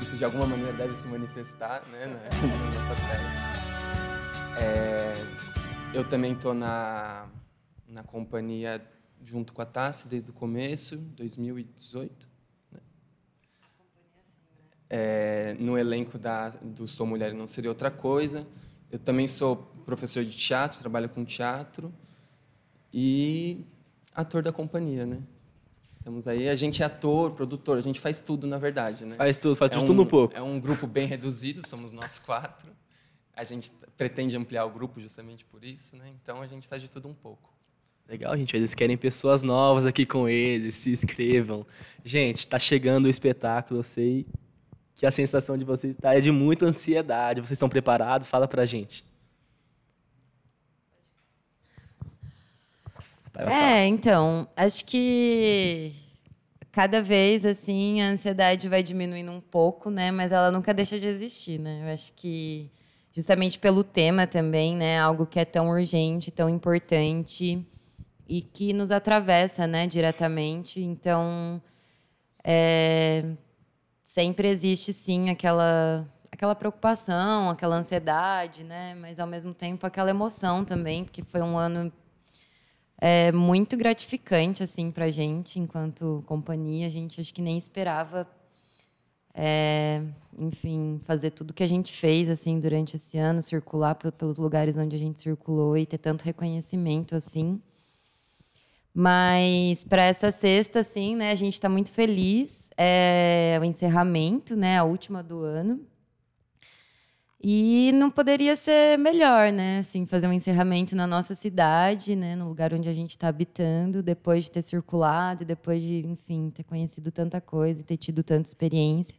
Isso 0.00 0.16
de 0.16 0.24
alguma 0.24 0.46
maneira 0.46 0.72
deve 0.72 0.94
se 0.94 1.06
manifestar 1.08 1.82
né, 1.90 2.06
na, 2.06 2.14
na 2.14 2.64
nossa 2.64 2.94
tese. 3.06 4.62
É, 4.64 5.14
eu 5.94 6.08
também 6.08 6.32
estou 6.32 6.54
na, 6.54 7.26
na 7.86 8.02
companhia 8.02 8.82
junto 9.22 9.52
com 9.52 9.62
a 9.62 9.66
Tassi 9.66 10.08
desde 10.08 10.30
o 10.30 10.32
começo, 10.32 10.96
2018. 10.96 12.28
Né? 12.72 12.80
É, 14.88 15.56
no 15.58 15.78
elenco 15.78 16.18
da, 16.18 16.50
do 16.50 16.86
Sou 16.86 17.06
Mulher 17.06 17.32
Não 17.34 17.46
Seria 17.46 17.70
Outra 17.70 17.90
Coisa. 17.90 18.46
Eu 18.90 18.98
também 18.98 19.28
sou 19.28 19.56
professor 19.84 20.24
de 20.24 20.36
teatro, 20.36 20.78
trabalho 20.78 21.08
com 21.08 21.24
teatro 21.24 21.92
e 22.92 23.64
ator 24.14 24.42
da 24.42 24.52
companhia, 24.52 25.04
né? 25.04 25.22
Estamos 25.84 26.26
aí, 26.26 26.48
a 26.48 26.54
gente 26.54 26.82
é 26.82 26.86
ator, 26.86 27.32
produtor, 27.32 27.76
a 27.76 27.80
gente 27.82 28.00
faz 28.00 28.20
tudo, 28.20 28.46
na 28.46 28.56
verdade, 28.56 29.04
né? 29.04 29.16
Faz 29.16 29.36
tudo, 29.38 29.54
faz 29.56 29.70
é 29.72 29.74
tudo 29.74 29.92
um, 29.92 30.04
um 30.04 30.06
pouco. 30.06 30.34
É 30.34 30.40
um 30.40 30.58
grupo 30.58 30.86
bem 30.86 31.06
reduzido, 31.06 31.66
somos 31.66 31.92
nós 31.92 32.18
quatro. 32.18 32.72
A 33.36 33.44
gente 33.44 33.70
pretende 33.96 34.36
ampliar 34.36 34.64
o 34.64 34.70
grupo 34.70 35.00
justamente 35.00 35.44
por 35.44 35.62
isso, 35.64 35.96
né? 35.96 36.10
Então 36.22 36.40
a 36.40 36.46
gente 36.46 36.66
faz 36.66 36.80
de 36.80 36.88
tudo 36.88 37.08
um 37.08 37.14
pouco. 37.14 37.57
Legal, 38.08 38.34
gente. 38.38 38.56
Eles 38.56 38.74
querem 38.74 38.96
pessoas 38.96 39.42
novas 39.42 39.84
aqui 39.84 40.06
com 40.06 40.26
eles, 40.26 40.76
se 40.76 40.90
inscrevam. 40.90 41.66
Gente, 42.02 42.38
está 42.38 42.58
chegando 42.58 43.04
o 43.04 43.10
espetáculo, 43.10 43.80
eu 43.80 43.84
sei 43.84 44.26
que 44.94 45.04
a 45.04 45.10
sensação 45.10 45.58
de 45.58 45.64
vocês 45.64 45.94
está 45.94 46.14
é 46.14 46.20
de 46.20 46.32
muita 46.32 46.64
ansiedade. 46.64 47.40
Vocês 47.42 47.52
estão 47.52 47.68
preparados? 47.68 48.26
Fala 48.26 48.48
pra 48.48 48.64
gente. 48.64 49.04
É, 53.36 53.86
então, 53.86 54.48
acho 54.56 54.84
que 54.84 55.94
cada 56.72 57.00
vez 57.00 57.46
assim 57.46 58.00
a 58.00 58.08
ansiedade 58.08 58.68
vai 58.68 58.82
diminuindo 58.82 59.30
um 59.30 59.40
pouco, 59.40 59.90
né? 59.90 60.10
Mas 60.10 60.32
ela 60.32 60.50
nunca 60.50 60.72
deixa 60.72 60.98
de 60.98 61.06
existir, 61.06 61.60
né? 61.60 61.82
Eu 61.84 61.94
acho 61.94 62.12
que 62.14 62.68
justamente 63.12 63.58
pelo 63.58 63.84
tema 63.84 64.26
também, 64.26 64.74
né? 64.74 64.98
Algo 64.98 65.26
que 65.26 65.38
é 65.38 65.44
tão 65.44 65.68
urgente, 65.68 66.32
tão 66.32 66.48
importante 66.48 67.64
e 68.28 68.42
que 68.42 68.72
nos 68.72 68.90
atravessa 68.90 69.66
né, 69.66 69.86
diretamente. 69.86 70.80
Então, 70.80 71.62
é, 72.44 73.24
sempre 74.04 74.48
existe, 74.48 74.92
sim, 74.92 75.30
aquela, 75.30 76.06
aquela 76.30 76.54
preocupação, 76.54 77.48
aquela 77.50 77.76
ansiedade, 77.76 78.62
né? 78.62 78.94
mas, 78.94 79.18
ao 79.18 79.26
mesmo 79.26 79.54
tempo, 79.54 79.86
aquela 79.86 80.10
emoção 80.10 80.64
também, 80.64 81.04
porque 81.04 81.22
foi 81.22 81.40
um 81.40 81.56
ano 81.56 81.92
é, 83.00 83.32
muito 83.32 83.76
gratificante 83.76 84.62
assim, 84.62 84.90
para 84.90 85.06
a 85.06 85.10
gente, 85.10 85.58
enquanto 85.58 86.22
companhia. 86.26 86.86
A 86.86 86.90
gente 86.90 87.20
acho 87.20 87.32
que 87.32 87.40
nem 87.40 87.56
esperava 87.56 88.28
é, 89.40 90.02
enfim, 90.36 91.00
fazer 91.04 91.30
tudo 91.30 91.54
que 91.54 91.62
a 91.62 91.66
gente 91.66 91.92
fez 91.92 92.28
assim 92.28 92.58
durante 92.58 92.96
esse 92.96 93.16
ano, 93.16 93.40
circular 93.40 93.94
pelos 93.94 94.36
lugares 94.36 94.76
onde 94.76 94.96
a 94.96 94.98
gente 94.98 95.20
circulou 95.20 95.76
e 95.76 95.86
ter 95.86 95.98
tanto 95.98 96.24
reconhecimento 96.24 97.14
assim. 97.14 97.62
Mas 99.00 99.84
para 99.84 100.02
essa 100.02 100.32
sexta, 100.32 100.82
sim, 100.82 101.14
né, 101.14 101.30
a 101.30 101.34
gente 101.36 101.54
está 101.54 101.68
muito 101.68 101.88
feliz. 101.88 102.68
É 102.76 103.56
o 103.60 103.64
encerramento, 103.64 104.56
né, 104.56 104.76
a 104.76 104.82
última 104.82 105.22
do 105.22 105.38
ano. 105.38 105.86
E 107.40 107.92
não 107.94 108.10
poderia 108.10 108.56
ser 108.56 108.98
melhor, 108.98 109.52
né? 109.52 109.78
Assim, 109.78 110.04
fazer 110.04 110.26
um 110.26 110.32
encerramento 110.32 110.96
na 110.96 111.06
nossa 111.06 111.36
cidade, 111.36 112.16
né? 112.16 112.34
No 112.34 112.48
lugar 112.48 112.74
onde 112.74 112.88
a 112.88 112.92
gente 112.92 113.10
está 113.10 113.28
habitando, 113.28 114.02
depois 114.02 114.46
de 114.46 114.50
ter 114.50 114.62
circulado, 114.62 115.44
depois 115.44 115.80
de, 115.80 116.04
enfim, 116.04 116.50
ter 116.50 116.64
conhecido 116.64 117.12
tanta 117.12 117.40
coisa 117.40 117.82
e 117.82 117.84
ter 117.84 117.96
tido 117.96 118.24
tanta 118.24 118.48
experiência. 118.48 119.16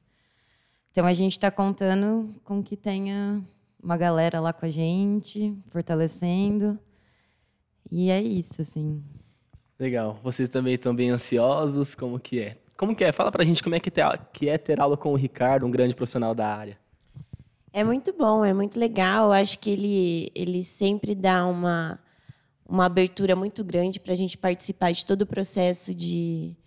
Então 0.91 1.05
a 1.05 1.13
gente 1.13 1.31
está 1.31 1.49
contando 1.49 2.35
com 2.43 2.61
que 2.61 2.75
tenha 2.75 3.41
uma 3.81 3.95
galera 3.95 4.41
lá 4.41 4.51
com 4.51 4.65
a 4.65 4.69
gente, 4.69 5.55
fortalecendo. 5.69 6.77
E 7.89 8.09
é 8.09 8.21
isso, 8.21 8.61
assim. 8.61 9.01
Legal. 9.79 10.19
Vocês 10.21 10.49
também 10.49 10.73
estão 10.73 10.93
bem 10.93 11.09
ansiosos? 11.09 11.95
Como 11.95 12.19
que 12.19 12.41
é? 12.41 12.57
Como 12.75 12.93
que 12.93 13.03
é? 13.03 13.13
Fala 13.13 13.31
pra 13.31 13.45
gente 13.45 13.63
como 13.63 13.75
é 13.75 13.79
que, 13.79 13.89
que 14.33 14.49
é 14.49 14.57
ter 14.57 14.79
aula 14.79 14.97
com 14.97 15.13
o 15.13 15.15
Ricardo, 15.15 15.65
um 15.65 15.71
grande 15.71 15.95
profissional 15.95 16.35
da 16.35 16.47
área. 16.53 16.77
É 17.71 17.83
muito 17.83 18.11
bom, 18.11 18.43
é 18.43 18.53
muito 18.53 18.77
legal. 18.77 19.27
Eu 19.27 19.33
acho 19.33 19.57
que 19.57 19.69
ele, 19.69 20.31
ele 20.35 20.63
sempre 20.63 21.15
dá 21.15 21.45
uma, 21.45 21.97
uma 22.67 22.85
abertura 22.85 23.35
muito 23.35 23.63
grande 23.63 23.99
para 23.99 24.11
a 24.11 24.15
gente 24.17 24.37
participar 24.37 24.91
de 24.91 25.05
todo 25.05 25.21
o 25.21 25.27
processo 25.27 25.93
de, 25.93 26.57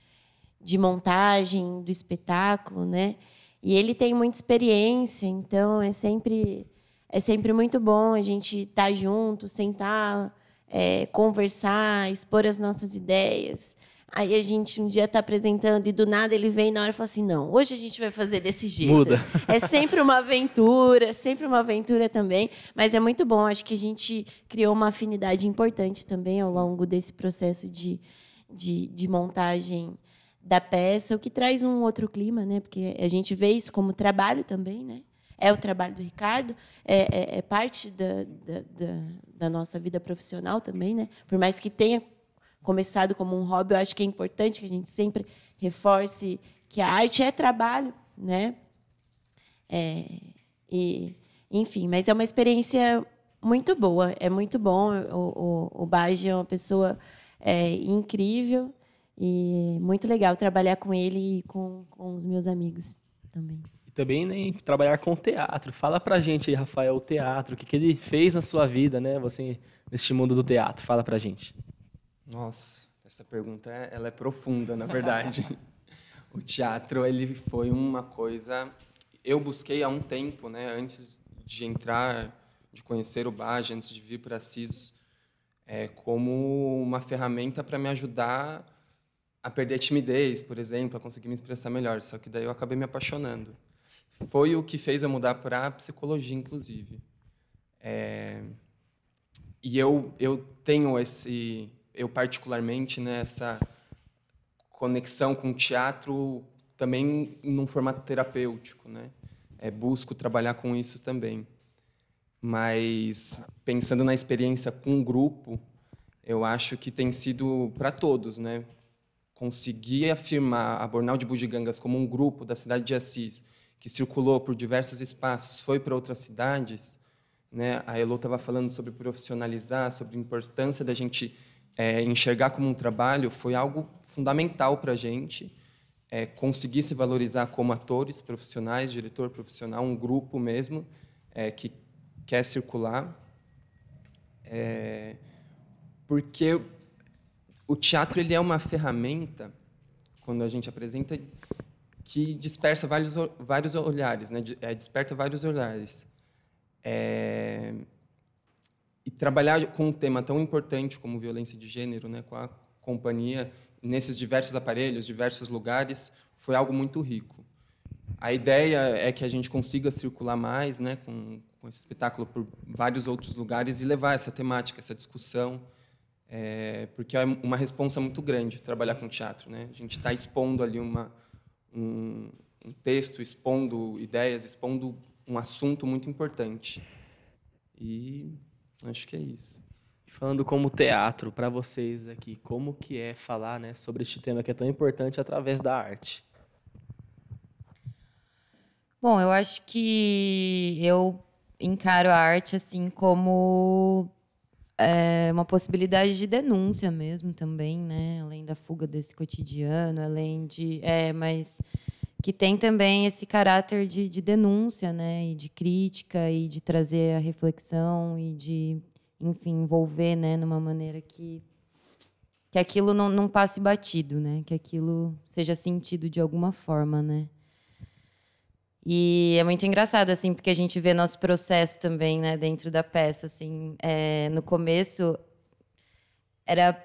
de 0.60 0.78
montagem 0.78 1.82
do 1.82 1.90
espetáculo, 1.90 2.86
né? 2.86 3.16
E 3.62 3.74
ele 3.74 3.94
tem 3.94 4.14
muita 4.14 4.36
experiência, 4.36 5.26
então 5.26 5.82
é 5.82 5.92
sempre 5.92 6.66
é 7.08 7.20
sempre 7.20 7.52
muito 7.52 7.78
bom 7.78 8.14
a 8.14 8.22
gente 8.22 8.62
estar 8.62 8.86
tá 8.86 8.92
junto, 8.92 9.48
sentar, 9.48 10.34
é, 10.72 11.04
conversar, 11.06 12.10
expor 12.10 12.46
as 12.46 12.56
nossas 12.56 12.96
ideias. 12.96 13.76
Aí 14.14 14.34
a 14.34 14.42
gente 14.42 14.80
um 14.80 14.86
dia 14.86 15.04
está 15.04 15.20
apresentando 15.20 15.86
e 15.86 15.92
do 15.92 16.06
nada 16.06 16.34
ele 16.34 16.50
vem 16.50 16.70
na 16.70 16.82
hora 16.82 16.90
e 16.90 16.92
fala 16.92 17.04
assim: 17.04 17.24
não, 17.24 17.50
hoje 17.50 17.74
a 17.74 17.78
gente 17.78 17.98
vai 18.00 18.10
fazer 18.10 18.40
desse 18.40 18.68
jeito. 18.68 18.92
Muda. 18.92 19.14
É 19.48 19.58
sempre 19.60 20.00
uma 20.00 20.18
aventura, 20.18 21.14
sempre 21.14 21.46
uma 21.46 21.60
aventura 21.60 22.08
também. 22.08 22.50
Mas 22.74 22.92
é 22.92 23.00
muito 23.00 23.24
bom. 23.24 23.46
Acho 23.46 23.64
que 23.64 23.74
a 23.74 23.78
gente 23.78 24.26
criou 24.48 24.74
uma 24.74 24.88
afinidade 24.88 25.46
importante 25.46 26.06
também 26.06 26.40
ao 26.40 26.52
longo 26.52 26.84
desse 26.86 27.12
processo 27.12 27.70
de, 27.70 27.98
de, 28.50 28.88
de 28.88 29.08
montagem 29.08 29.96
da 30.42 30.60
peça, 30.60 31.14
o 31.14 31.18
que 31.18 31.30
traz 31.30 31.62
um 31.62 31.82
outro 31.82 32.08
clima, 32.08 32.44
né? 32.44 32.60
Porque 32.60 32.94
a 32.98 33.08
gente 33.08 33.34
vê 33.34 33.50
isso 33.52 33.72
como 33.72 33.92
trabalho 33.92 34.44
também, 34.44 34.84
né? 34.84 35.00
É 35.44 35.52
o 35.52 35.56
trabalho 35.56 35.92
do 35.92 36.00
Ricardo, 36.00 36.54
é, 36.84 37.00
é, 37.34 37.38
é 37.38 37.42
parte 37.42 37.90
da, 37.90 38.22
da, 38.22 38.86
da, 39.34 39.50
nossa 39.50 39.76
vida 39.76 39.98
profissional 39.98 40.60
também, 40.60 40.94
né? 40.94 41.08
Por 41.26 41.36
mais 41.36 41.58
que 41.58 41.68
tenha 41.68 42.00
começado 42.62 43.12
como 43.12 43.36
um 43.36 43.42
hobby, 43.42 43.74
eu 43.74 43.78
acho 43.78 43.96
que 43.96 44.04
é 44.04 44.06
importante 44.06 44.60
que 44.60 44.66
a 44.66 44.68
gente 44.68 44.88
sempre 44.88 45.26
reforce 45.56 46.38
que 46.68 46.80
a 46.80 46.88
arte 46.88 47.24
é 47.24 47.32
trabalho, 47.32 47.92
né? 48.16 48.54
É, 49.68 50.04
e, 50.70 51.16
enfim, 51.50 51.88
mas 51.88 52.06
é 52.06 52.12
uma 52.12 52.22
experiência 52.22 53.04
muito 53.42 53.74
boa, 53.74 54.14
é 54.20 54.30
muito 54.30 54.60
bom. 54.60 54.92
O, 55.10 55.72
o, 55.74 55.82
o 55.82 55.86
Baji 55.86 56.28
é 56.28 56.36
uma 56.36 56.44
pessoa 56.44 56.96
é, 57.40 57.72
incrível 57.74 58.72
e 59.18 59.76
muito 59.80 60.06
legal 60.06 60.36
trabalhar 60.36 60.76
com 60.76 60.94
ele 60.94 61.38
e 61.38 61.42
com, 61.42 61.84
com 61.90 62.14
os 62.14 62.24
meus 62.24 62.46
amigos 62.46 62.96
também. 63.32 63.60
Também 63.94 64.26
né, 64.26 64.52
trabalhar 64.64 64.98
com 64.98 65.14
teatro. 65.14 65.72
Fala 65.72 66.00
pra 66.00 66.20
gente 66.20 66.50
aí, 66.50 66.56
Rafael, 66.56 66.96
o 66.96 67.00
teatro, 67.00 67.54
o 67.54 67.56
que, 67.56 67.66
que 67.66 67.76
ele 67.76 67.96
fez 67.96 68.34
na 68.34 68.40
sua 68.40 68.66
vida, 68.66 69.00
né? 69.00 69.18
Você 69.18 69.58
neste 69.90 70.14
mundo 70.14 70.34
do 70.34 70.42
teatro. 70.42 70.84
Fala 70.86 71.04
pra 71.04 71.18
gente. 71.18 71.54
Nossa, 72.26 72.88
essa 73.04 73.22
pergunta 73.22 73.70
ela 73.70 74.08
é 74.08 74.10
profunda, 74.10 74.74
na 74.74 74.86
verdade. 74.86 75.46
o 76.32 76.40
teatro 76.40 77.04
ele 77.04 77.34
foi 77.34 77.70
uma 77.70 78.02
coisa 78.02 78.72
eu 79.24 79.38
busquei 79.38 79.82
há 79.82 79.88
um 79.88 80.00
tempo, 80.00 80.48
né, 80.48 80.72
antes 80.72 81.18
de 81.46 81.64
entrar, 81.64 82.36
de 82.72 82.82
conhecer 82.82 83.26
o 83.26 83.32
Baja, 83.32 83.74
antes 83.74 83.90
de 83.90 84.00
vir 84.00 84.18
para 84.18 84.36
Assis, 84.36 84.92
é, 85.66 85.88
como 85.88 86.82
uma 86.82 87.00
ferramenta 87.00 87.62
para 87.62 87.78
me 87.78 87.88
ajudar 87.88 88.66
a 89.42 89.50
perder 89.50 89.76
a 89.76 89.78
timidez, 89.78 90.42
por 90.42 90.58
exemplo, 90.58 90.96
a 90.96 91.00
conseguir 91.00 91.28
me 91.28 91.34
expressar 91.34 91.70
melhor. 91.70 92.00
Só 92.00 92.18
que 92.18 92.28
daí 92.28 92.44
eu 92.44 92.50
acabei 92.50 92.76
me 92.76 92.84
apaixonando. 92.84 93.56
Foi 94.28 94.54
o 94.54 94.62
que 94.62 94.78
fez 94.78 95.02
eu 95.02 95.08
mudar 95.08 95.36
para 95.36 95.70
psicologia, 95.70 96.36
inclusive. 96.36 97.00
É... 97.80 98.42
E 99.62 99.78
eu 99.78 100.12
eu 100.18 100.38
tenho 100.64 100.98
esse 100.98 101.70
eu 101.94 102.08
particularmente 102.08 103.00
né, 103.00 103.22
conexão 104.70 105.34
com 105.34 105.50
o 105.50 105.54
teatro 105.54 106.44
também 106.76 107.38
num 107.42 107.66
formato 107.66 108.02
terapêutico, 108.02 108.88
né? 108.88 109.10
É, 109.58 109.70
busco 109.70 110.14
trabalhar 110.14 110.54
com 110.54 110.74
isso 110.74 110.98
também. 110.98 111.46
Mas 112.40 113.40
pensando 113.64 114.02
na 114.02 114.12
experiência 114.12 114.72
com 114.72 114.98
o 114.98 115.04
grupo, 115.04 115.60
eu 116.24 116.44
acho 116.44 116.76
que 116.76 116.90
tem 116.90 117.12
sido 117.12 117.72
para 117.76 117.92
todos, 117.92 118.38
né? 118.38 118.64
Conseguir 119.34 120.10
afirmar 120.10 120.80
a 120.80 120.86
Bornal 120.88 121.16
de 121.16 121.24
Bugigangas 121.24 121.78
como 121.78 121.96
um 121.96 122.04
grupo 122.04 122.44
da 122.44 122.56
cidade 122.56 122.82
de 122.82 122.94
Assis, 122.96 123.44
que 123.82 123.88
circulou 123.88 124.40
por 124.40 124.54
diversos 124.54 125.00
espaços, 125.00 125.60
foi 125.60 125.80
para 125.80 125.92
outras 125.92 126.18
cidades, 126.18 126.96
né? 127.50 127.82
A 127.84 127.98
Elo 127.98 128.14
estava 128.14 128.38
falando 128.38 128.70
sobre 128.70 128.92
profissionalizar, 128.92 129.90
sobre 129.90 130.16
a 130.16 130.20
importância 130.20 130.84
da 130.84 130.94
gente 130.94 131.36
é, 131.76 132.00
enxergar 132.00 132.50
como 132.50 132.68
um 132.68 132.74
trabalho 132.74 133.28
foi 133.28 133.56
algo 133.56 133.88
fundamental 134.02 134.78
para 134.78 134.92
a 134.92 134.94
gente. 134.94 135.52
É, 136.08 136.26
conseguir 136.26 136.84
se 136.84 136.94
valorizar 136.94 137.48
como 137.48 137.72
atores 137.72 138.20
profissionais, 138.20 138.92
diretor 138.92 139.30
profissional, 139.30 139.82
um 139.82 139.96
grupo 139.96 140.38
mesmo 140.38 140.86
é, 141.32 141.50
que 141.50 141.72
quer 142.24 142.44
circular. 142.44 143.20
É, 144.44 145.16
porque 146.06 146.60
o 147.66 147.74
teatro 147.74 148.20
ele 148.20 148.32
é 148.32 148.38
uma 148.38 148.60
ferramenta, 148.60 149.52
quando 150.20 150.44
a 150.44 150.48
gente 150.48 150.68
apresenta, 150.68 151.18
que 152.04 152.34
dispersa 152.34 152.86
vários, 152.86 153.14
vários 153.38 153.74
olhares, 153.74 154.30
né? 154.30 154.42
É, 154.60 154.74
desperta 154.74 155.14
vários 155.14 155.44
olhares. 155.44 156.06
É, 156.82 157.74
e 159.04 159.10
trabalhar 159.10 159.66
com 159.72 159.88
um 159.88 159.92
tema 159.92 160.22
tão 160.22 160.40
importante 160.40 160.98
como 160.98 161.18
violência 161.18 161.58
de 161.58 161.66
gênero, 161.68 162.08
né, 162.08 162.22
com 162.22 162.36
a 162.36 162.48
companhia 162.80 163.52
nesses 163.80 164.16
diversos 164.16 164.54
aparelhos, 164.54 165.04
diversos 165.04 165.48
lugares, 165.48 166.12
foi 166.36 166.54
algo 166.54 166.72
muito 166.72 167.00
rico. 167.00 167.44
A 168.18 168.32
ideia 168.32 168.78
é 168.96 169.10
que 169.10 169.24
a 169.24 169.28
gente 169.28 169.50
consiga 169.50 169.90
circular 169.90 170.36
mais, 170.36 170.78
né, 170.78 170.96
com, 170.96 171.40
com 171.60 171.68
esse 171.68 171.78
espetáculo 171.78 172.26
por 172.26 172.46
vários 172.64 173.08
outros 173.08 173.34
lugares 173.34 173.80
e 173.80 173.84
levar 173.84 174.14
essa 174.14 174.30
temática, 174.30 174.78
essa 174.78 174.94
discussão, 174.94 175.60
é, 176.28 176.86
porque 176.94 177.16
é 177.16 177.24
uma 177.24 177.56
responsa 177.56 178.00
muito 178.00 178.22
grande 178.22 178.60
trabalhar 178.60 178.94
com 178.94 179.08
teatro, 179.08 179.50
né? 179.50 179.68
A 179.70 179.74
gente 179.74 179.98
está 179.98 180.12
expondo 180.14 180.62
ali 180.62 180.80
uma 180.80 181.12
um, 181.74 182.30
um 182.64 182.72
texto, 182.72 183.22
expondo 183.22 183.98
ideias, 183.98 184.44
expondo 184.44 184.96
um 185.26 185.38
assunto 185.38 185.86
muito 185.86 186.08
importante. 186.08 186.82
E 187.80 188.32
Acho 188.84 189.06
que 189.06 189.16
é 189.16 189.20
isso. 189.20 189.62
Falando 190.06 190.44
como 190.44 190.68
teatro 190.68 191.32
para 191.32 191.48
vocês 191.48 192.08
aqui, 192.08 192.36
como 192.36 192.74
que 192.74 192.98
é 192.98 193.14
falar, 193.14 193.58
né, 193.58 193.74
sobre 193.74 194.02
este 194.02 194.20
tema 194.20 194.42
que 194.42 194.50
é 194.50 194.54
tão 194.54 194.68
importante 194.68 195.20
através 195.20 195.60
da 195.60 195.76
arte? 195.76 196.24
Bom, 199.00 199.20
eu 199.20 199.30
acho 199.30 199.62
que 199.62 200.78
eu 200.80 201.18
encaro 201.58 202.08
a 202.08 202.16
arte 202.16 202.56
assim 202.56 202.90
como 202.90 204.08
é, 204.82 205.30
uma 205.32 205.44
possibilidade 205.44 206.16
de 206.16 206.26
denúncia 206.26 206.90
mesmo 206.90 207.32
também, 207.32 207.78
né? 207.78 208.20
Além 208.22 208.44
da 208.44 208.54
fuga 208.54 208.86
desse 208.86 209.14
cotidiano, 209.14 210.00
além 210.00 210.46
de, 210.46 210.80
é, 210.82 211.12
mas 211.12 211.60
que 212.22 212.32
tem 212.32 212.56
também 212.56 213.04
esse 213.04 213.26
caráter 213.26 213.86
de, 213.86 214.08
de 214.08 214.22
denúncia, 214.22 214.92
né, 214.92 215.26
e 215.26 215.34
de 215.34 215.48
crítica 215.48 216.30
e 216.30 216.46
de 216.46 216.60
trazer 216.60 217.16
a 217.16 217.18
reflexão 217.18 218.16
e 218.16 218.32
de, 218.32 218.80
enfim, 219.20 219.62
envolver, 219.62 220.14
né, 220.14 220.36
numa 220.36 220.60
maneira 220.60 221.00
que 221.00 221.42
que 222.50 222.58
aquilo 222.58 222.92
não, 222.92 223.08
não 223.08 223.28
passe 223.28 223.58
batido, 223.58 224.20
né, 224.20 224.42
que 224.44 224.52
aquilo 224.52 225.18
seja 225.24 225.56
sentido 225.56 226.08
de 226.08 226.20
alguma 226.20 226.52
forma, 226.52 227.02
né. 227.02 227.26
E 228.84 229.36
é 229.38 229.44
muito 229.44 229.64
engraçado, 229.64 230.10
assim, 230.10 230.34
porque 230.34 230.50
a 230.50 230.54
gente 230.54 230.80
vê 230.80 230.92
nosso 230.92 231.18
processo 231.18 231.78
também, 231.78 232.18
né, 232.18 232.36
dentro 232.36 232.68
da 232.70 232.82
peça, 232.82 233.26
assim, 233.26 233.76
é, 233.80 234.28
no 234.30 234.42
começo 234.42 235.16
era, 236.44 236.84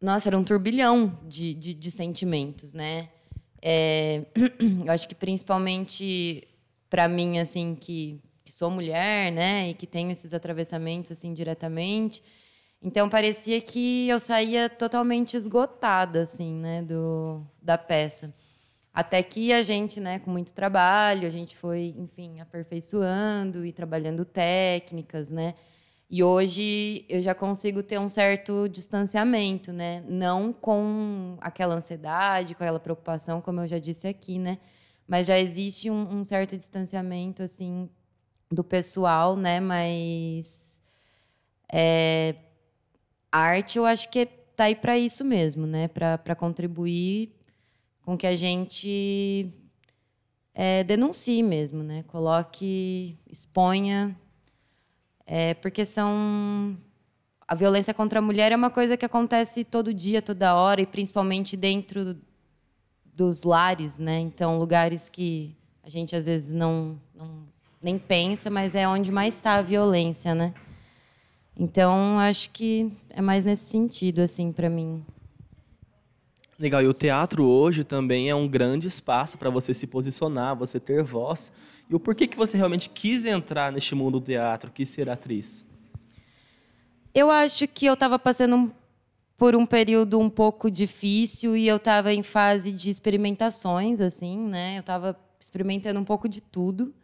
nossa, 0.00 0.30
era 0.30 0.38
um 0.38 0.44
turbilhão 0.44 1.18
de, 1.24 1.52
de, 1.52 1.74
de 1.74 1.90
sentimentos, 1.90 2.72
né, 2.72 3.10
é, 3.60 4.24
eu 4.86 4.90
acho 4.90 5.06
que 5.06 5.14
principalmente 5.14 6.48
para 6.88 7.08
mim, 7.08 7.38
assim, 7.38 7.74
que, 7.74 8.18
que, 8.42 8.52
sou 8.52 8.70
mulher, 8.70 9.30
né, 9.32 9.68
e 9.68 9.74
que 9.74 9.86
tenho 9.86 10.10
esses 10.10 10.32
atravessamentos 10.32 11.12
assim 11.12 11.34
diretamente, 11.34 12.22
então 12.80 13.06
parecia 13.08 13.60
que 13.60 14.08
eu 14.08 14.18
saía 14.18 14.70
totalmente 14.70 15.36
esgotada, 15.36 16.22
assim, 16.22 16.54
né, 16.54 16.82
do, 16.82 17.42
da 17.60 17.76
peça. 17.76 18.34
Até 18.94 19.20
que 19.24 19.52
a 19.52 19.60
gente, 19.60 19.98
né, 19.98 20.20
com 20.20 20.30
muito 20.30 20.54
trabalho, 20.54 21.26
a 21.26 21.30
gente 21.30 21.56
foi, 21.56 21.92
enfim, 21.98 22.38
aperfeiçoando 22.38 23.66
e 23.66 23.72
trabalhando 23.72 24.24
técnicas, 24.24 25.32
né? 25.32 25.54
E 26.08 26.22
hoje 26.22 27.04
eu 27.08 27.20
já 27.20 27.34
consigo 27.34 27.82
ter 27.82 27.98
um 27.98 28.08
certo 28.08 28.68
distanciamento, 28.68 29.72
né? 29.72 30.04
Não 30.08 30.52
com 30.52 31.36
aquela 31.40 31.74
ansiedade, 31.74 32.54
com 32.54 32.62
aquela 32.62 32.78
preocupação, 32.78 33.40
como 33.40 33.62
eu 33.62 33.66
já 33.66 33.80
disse 33.80 34.06
aqui, 34.06 34.38
né? 34.38 34.58
Mas 35.08 35.26
já 35.26 35.38
existe 35.40 35.90
um, 35.90 36.20
um 36.20 36.22
certo 36.22 36.56
distanciamento, 36.56 37.42
assim, 37.42 37.90
do 38.48 38.62
pessoal, 38.62 39.34
né? 39.34 39.58
Mas 39.58 40.80
é, 41.72 42.36
a 43.32 43.40
arte, 43.40 43.78
eu 43.78 43.84
acho 43.84 44.08
que 44.08 44.24
tá 44.24 44.64
aí 44.64 44.76
para 44.76 44.96
isso 44.96 45.24
mesmo, 45.24 45.66
né? 45.66 45.88
Para 45.88 46.36
contribuir 46.36 47.34
com 48.04 48.16
que 48.16 48.26
a 48.26 48.36
gente 48.36 49.50
é, 50.54 50.84
denuncie 50.84 51.42
mesmo, 51.42 51.82
né? 51.82 52.04
Coloque, 52.04 53.18
exponha 53.30 54.16
é, 55.26 55.54
porque 55.54 55.84
são. 55.84 56.76
A 57.46 57.54
violência 57.54 57.92
contra 57.92 58.20
a 58.20 58.22
mulher 58.22 58.52
é 58.52 58.56
uma 58.56 58.70
coisa 58.70 58.96
que 58.96 59.04
acontece 59.04 59.64
todo 59.64 59.92
dia, 59.92 60.22
toda 60.22 60.54
hora, 60.54 60.80
e 60.80 60.86
principalmente 60.86 61.56
dentro 61.56 62.16
dos 63.14 63.42
lares, 63.42 63.98
né? 63.98 64.18
Então, 64.18 64.58
lugares 64.58 65.08
que 65.08 65.54
a 65.82 65.88
gente 65.90 66.16
às 66.16 66.24
vezes 66.24 66.52
não, 66.52 66.98
não 67.14 67.46
nem 67.82 67.98
pensa, 67.98 68.48
mas 68.48 68.74
é 68.74 68.88
onde 68.88 69.12
mais 69.12 69.34
está 69.34 69.56
a 69.56 69.62
violência, 69.62 70.34
né? 70.34 70.54
Então, 71.56 72.18
acho 72.18 72.50
que 72.50 72.90
é 73.10 73.20
mais 73.20 73.44
nesse 73.44 73.64
sentido, 73.70 74.20
assim, 74.20 74.50
para 74.50 74.70
mim. 74.70 75.04
Legal. 76.58 76.82
E 76.82 76.86
o 76.86 76.94
teatro 76.94 77.44
hoje 77.44 77.84
também 77.84 78.30
é 78.30 78.34
um 78.34 78.46
grande 78.46 78.86
espaço 78.86 79.36
para 79.36 79.50
você 79.50 79.74
se 79.74 79.86
posicionar, 79.86 80.56
você 80.56 80.78
ter 80.78 81.02
voz. 81.02 81.52
E 81.88 81.94
o 81.94 82.00
porquê 82.00 82.26
que 82.26 82.36
você 82.36 82.56
realmente 82.56 82.88
quis 82.88 83.24
entrar 83.24 83.72
neste 83.72 83.94
mundo 83.94 84.20
do 84.20 84.26
teatro, 84.26 84.70
quis 84.70 84.88
ser 84.88 85.10
atriz? 85.10 85.66
Eu 87.14 87.30
acho 87.30 87.68
que 87.68 87.86
eu 87.86 87.94
estava 87.94 88.18
passando 88.18 88.72
por 89.36 89.54
um 89.54 89.66
período 89.66 90.18
um 90.18 90.30
pouco 90.30 90.70
difícil 90.70 91.56
e 91.56 91.66
eu 91.66 91.76
estava 91.76 92.12
em 92.12 92.22
fase 92.22 92.72
de 92.72 92.90
experimentações, 92.90 94.00
assim, 94.00 94.38
né? 94.38 94.76
Eu 94.76 94.80
estava 94.80 95.16
experimentando 95.38 95.98
um 96.00 96.04
pouco 96.04 96.28
de 96.28 96.40
tudo. 96.40 96.94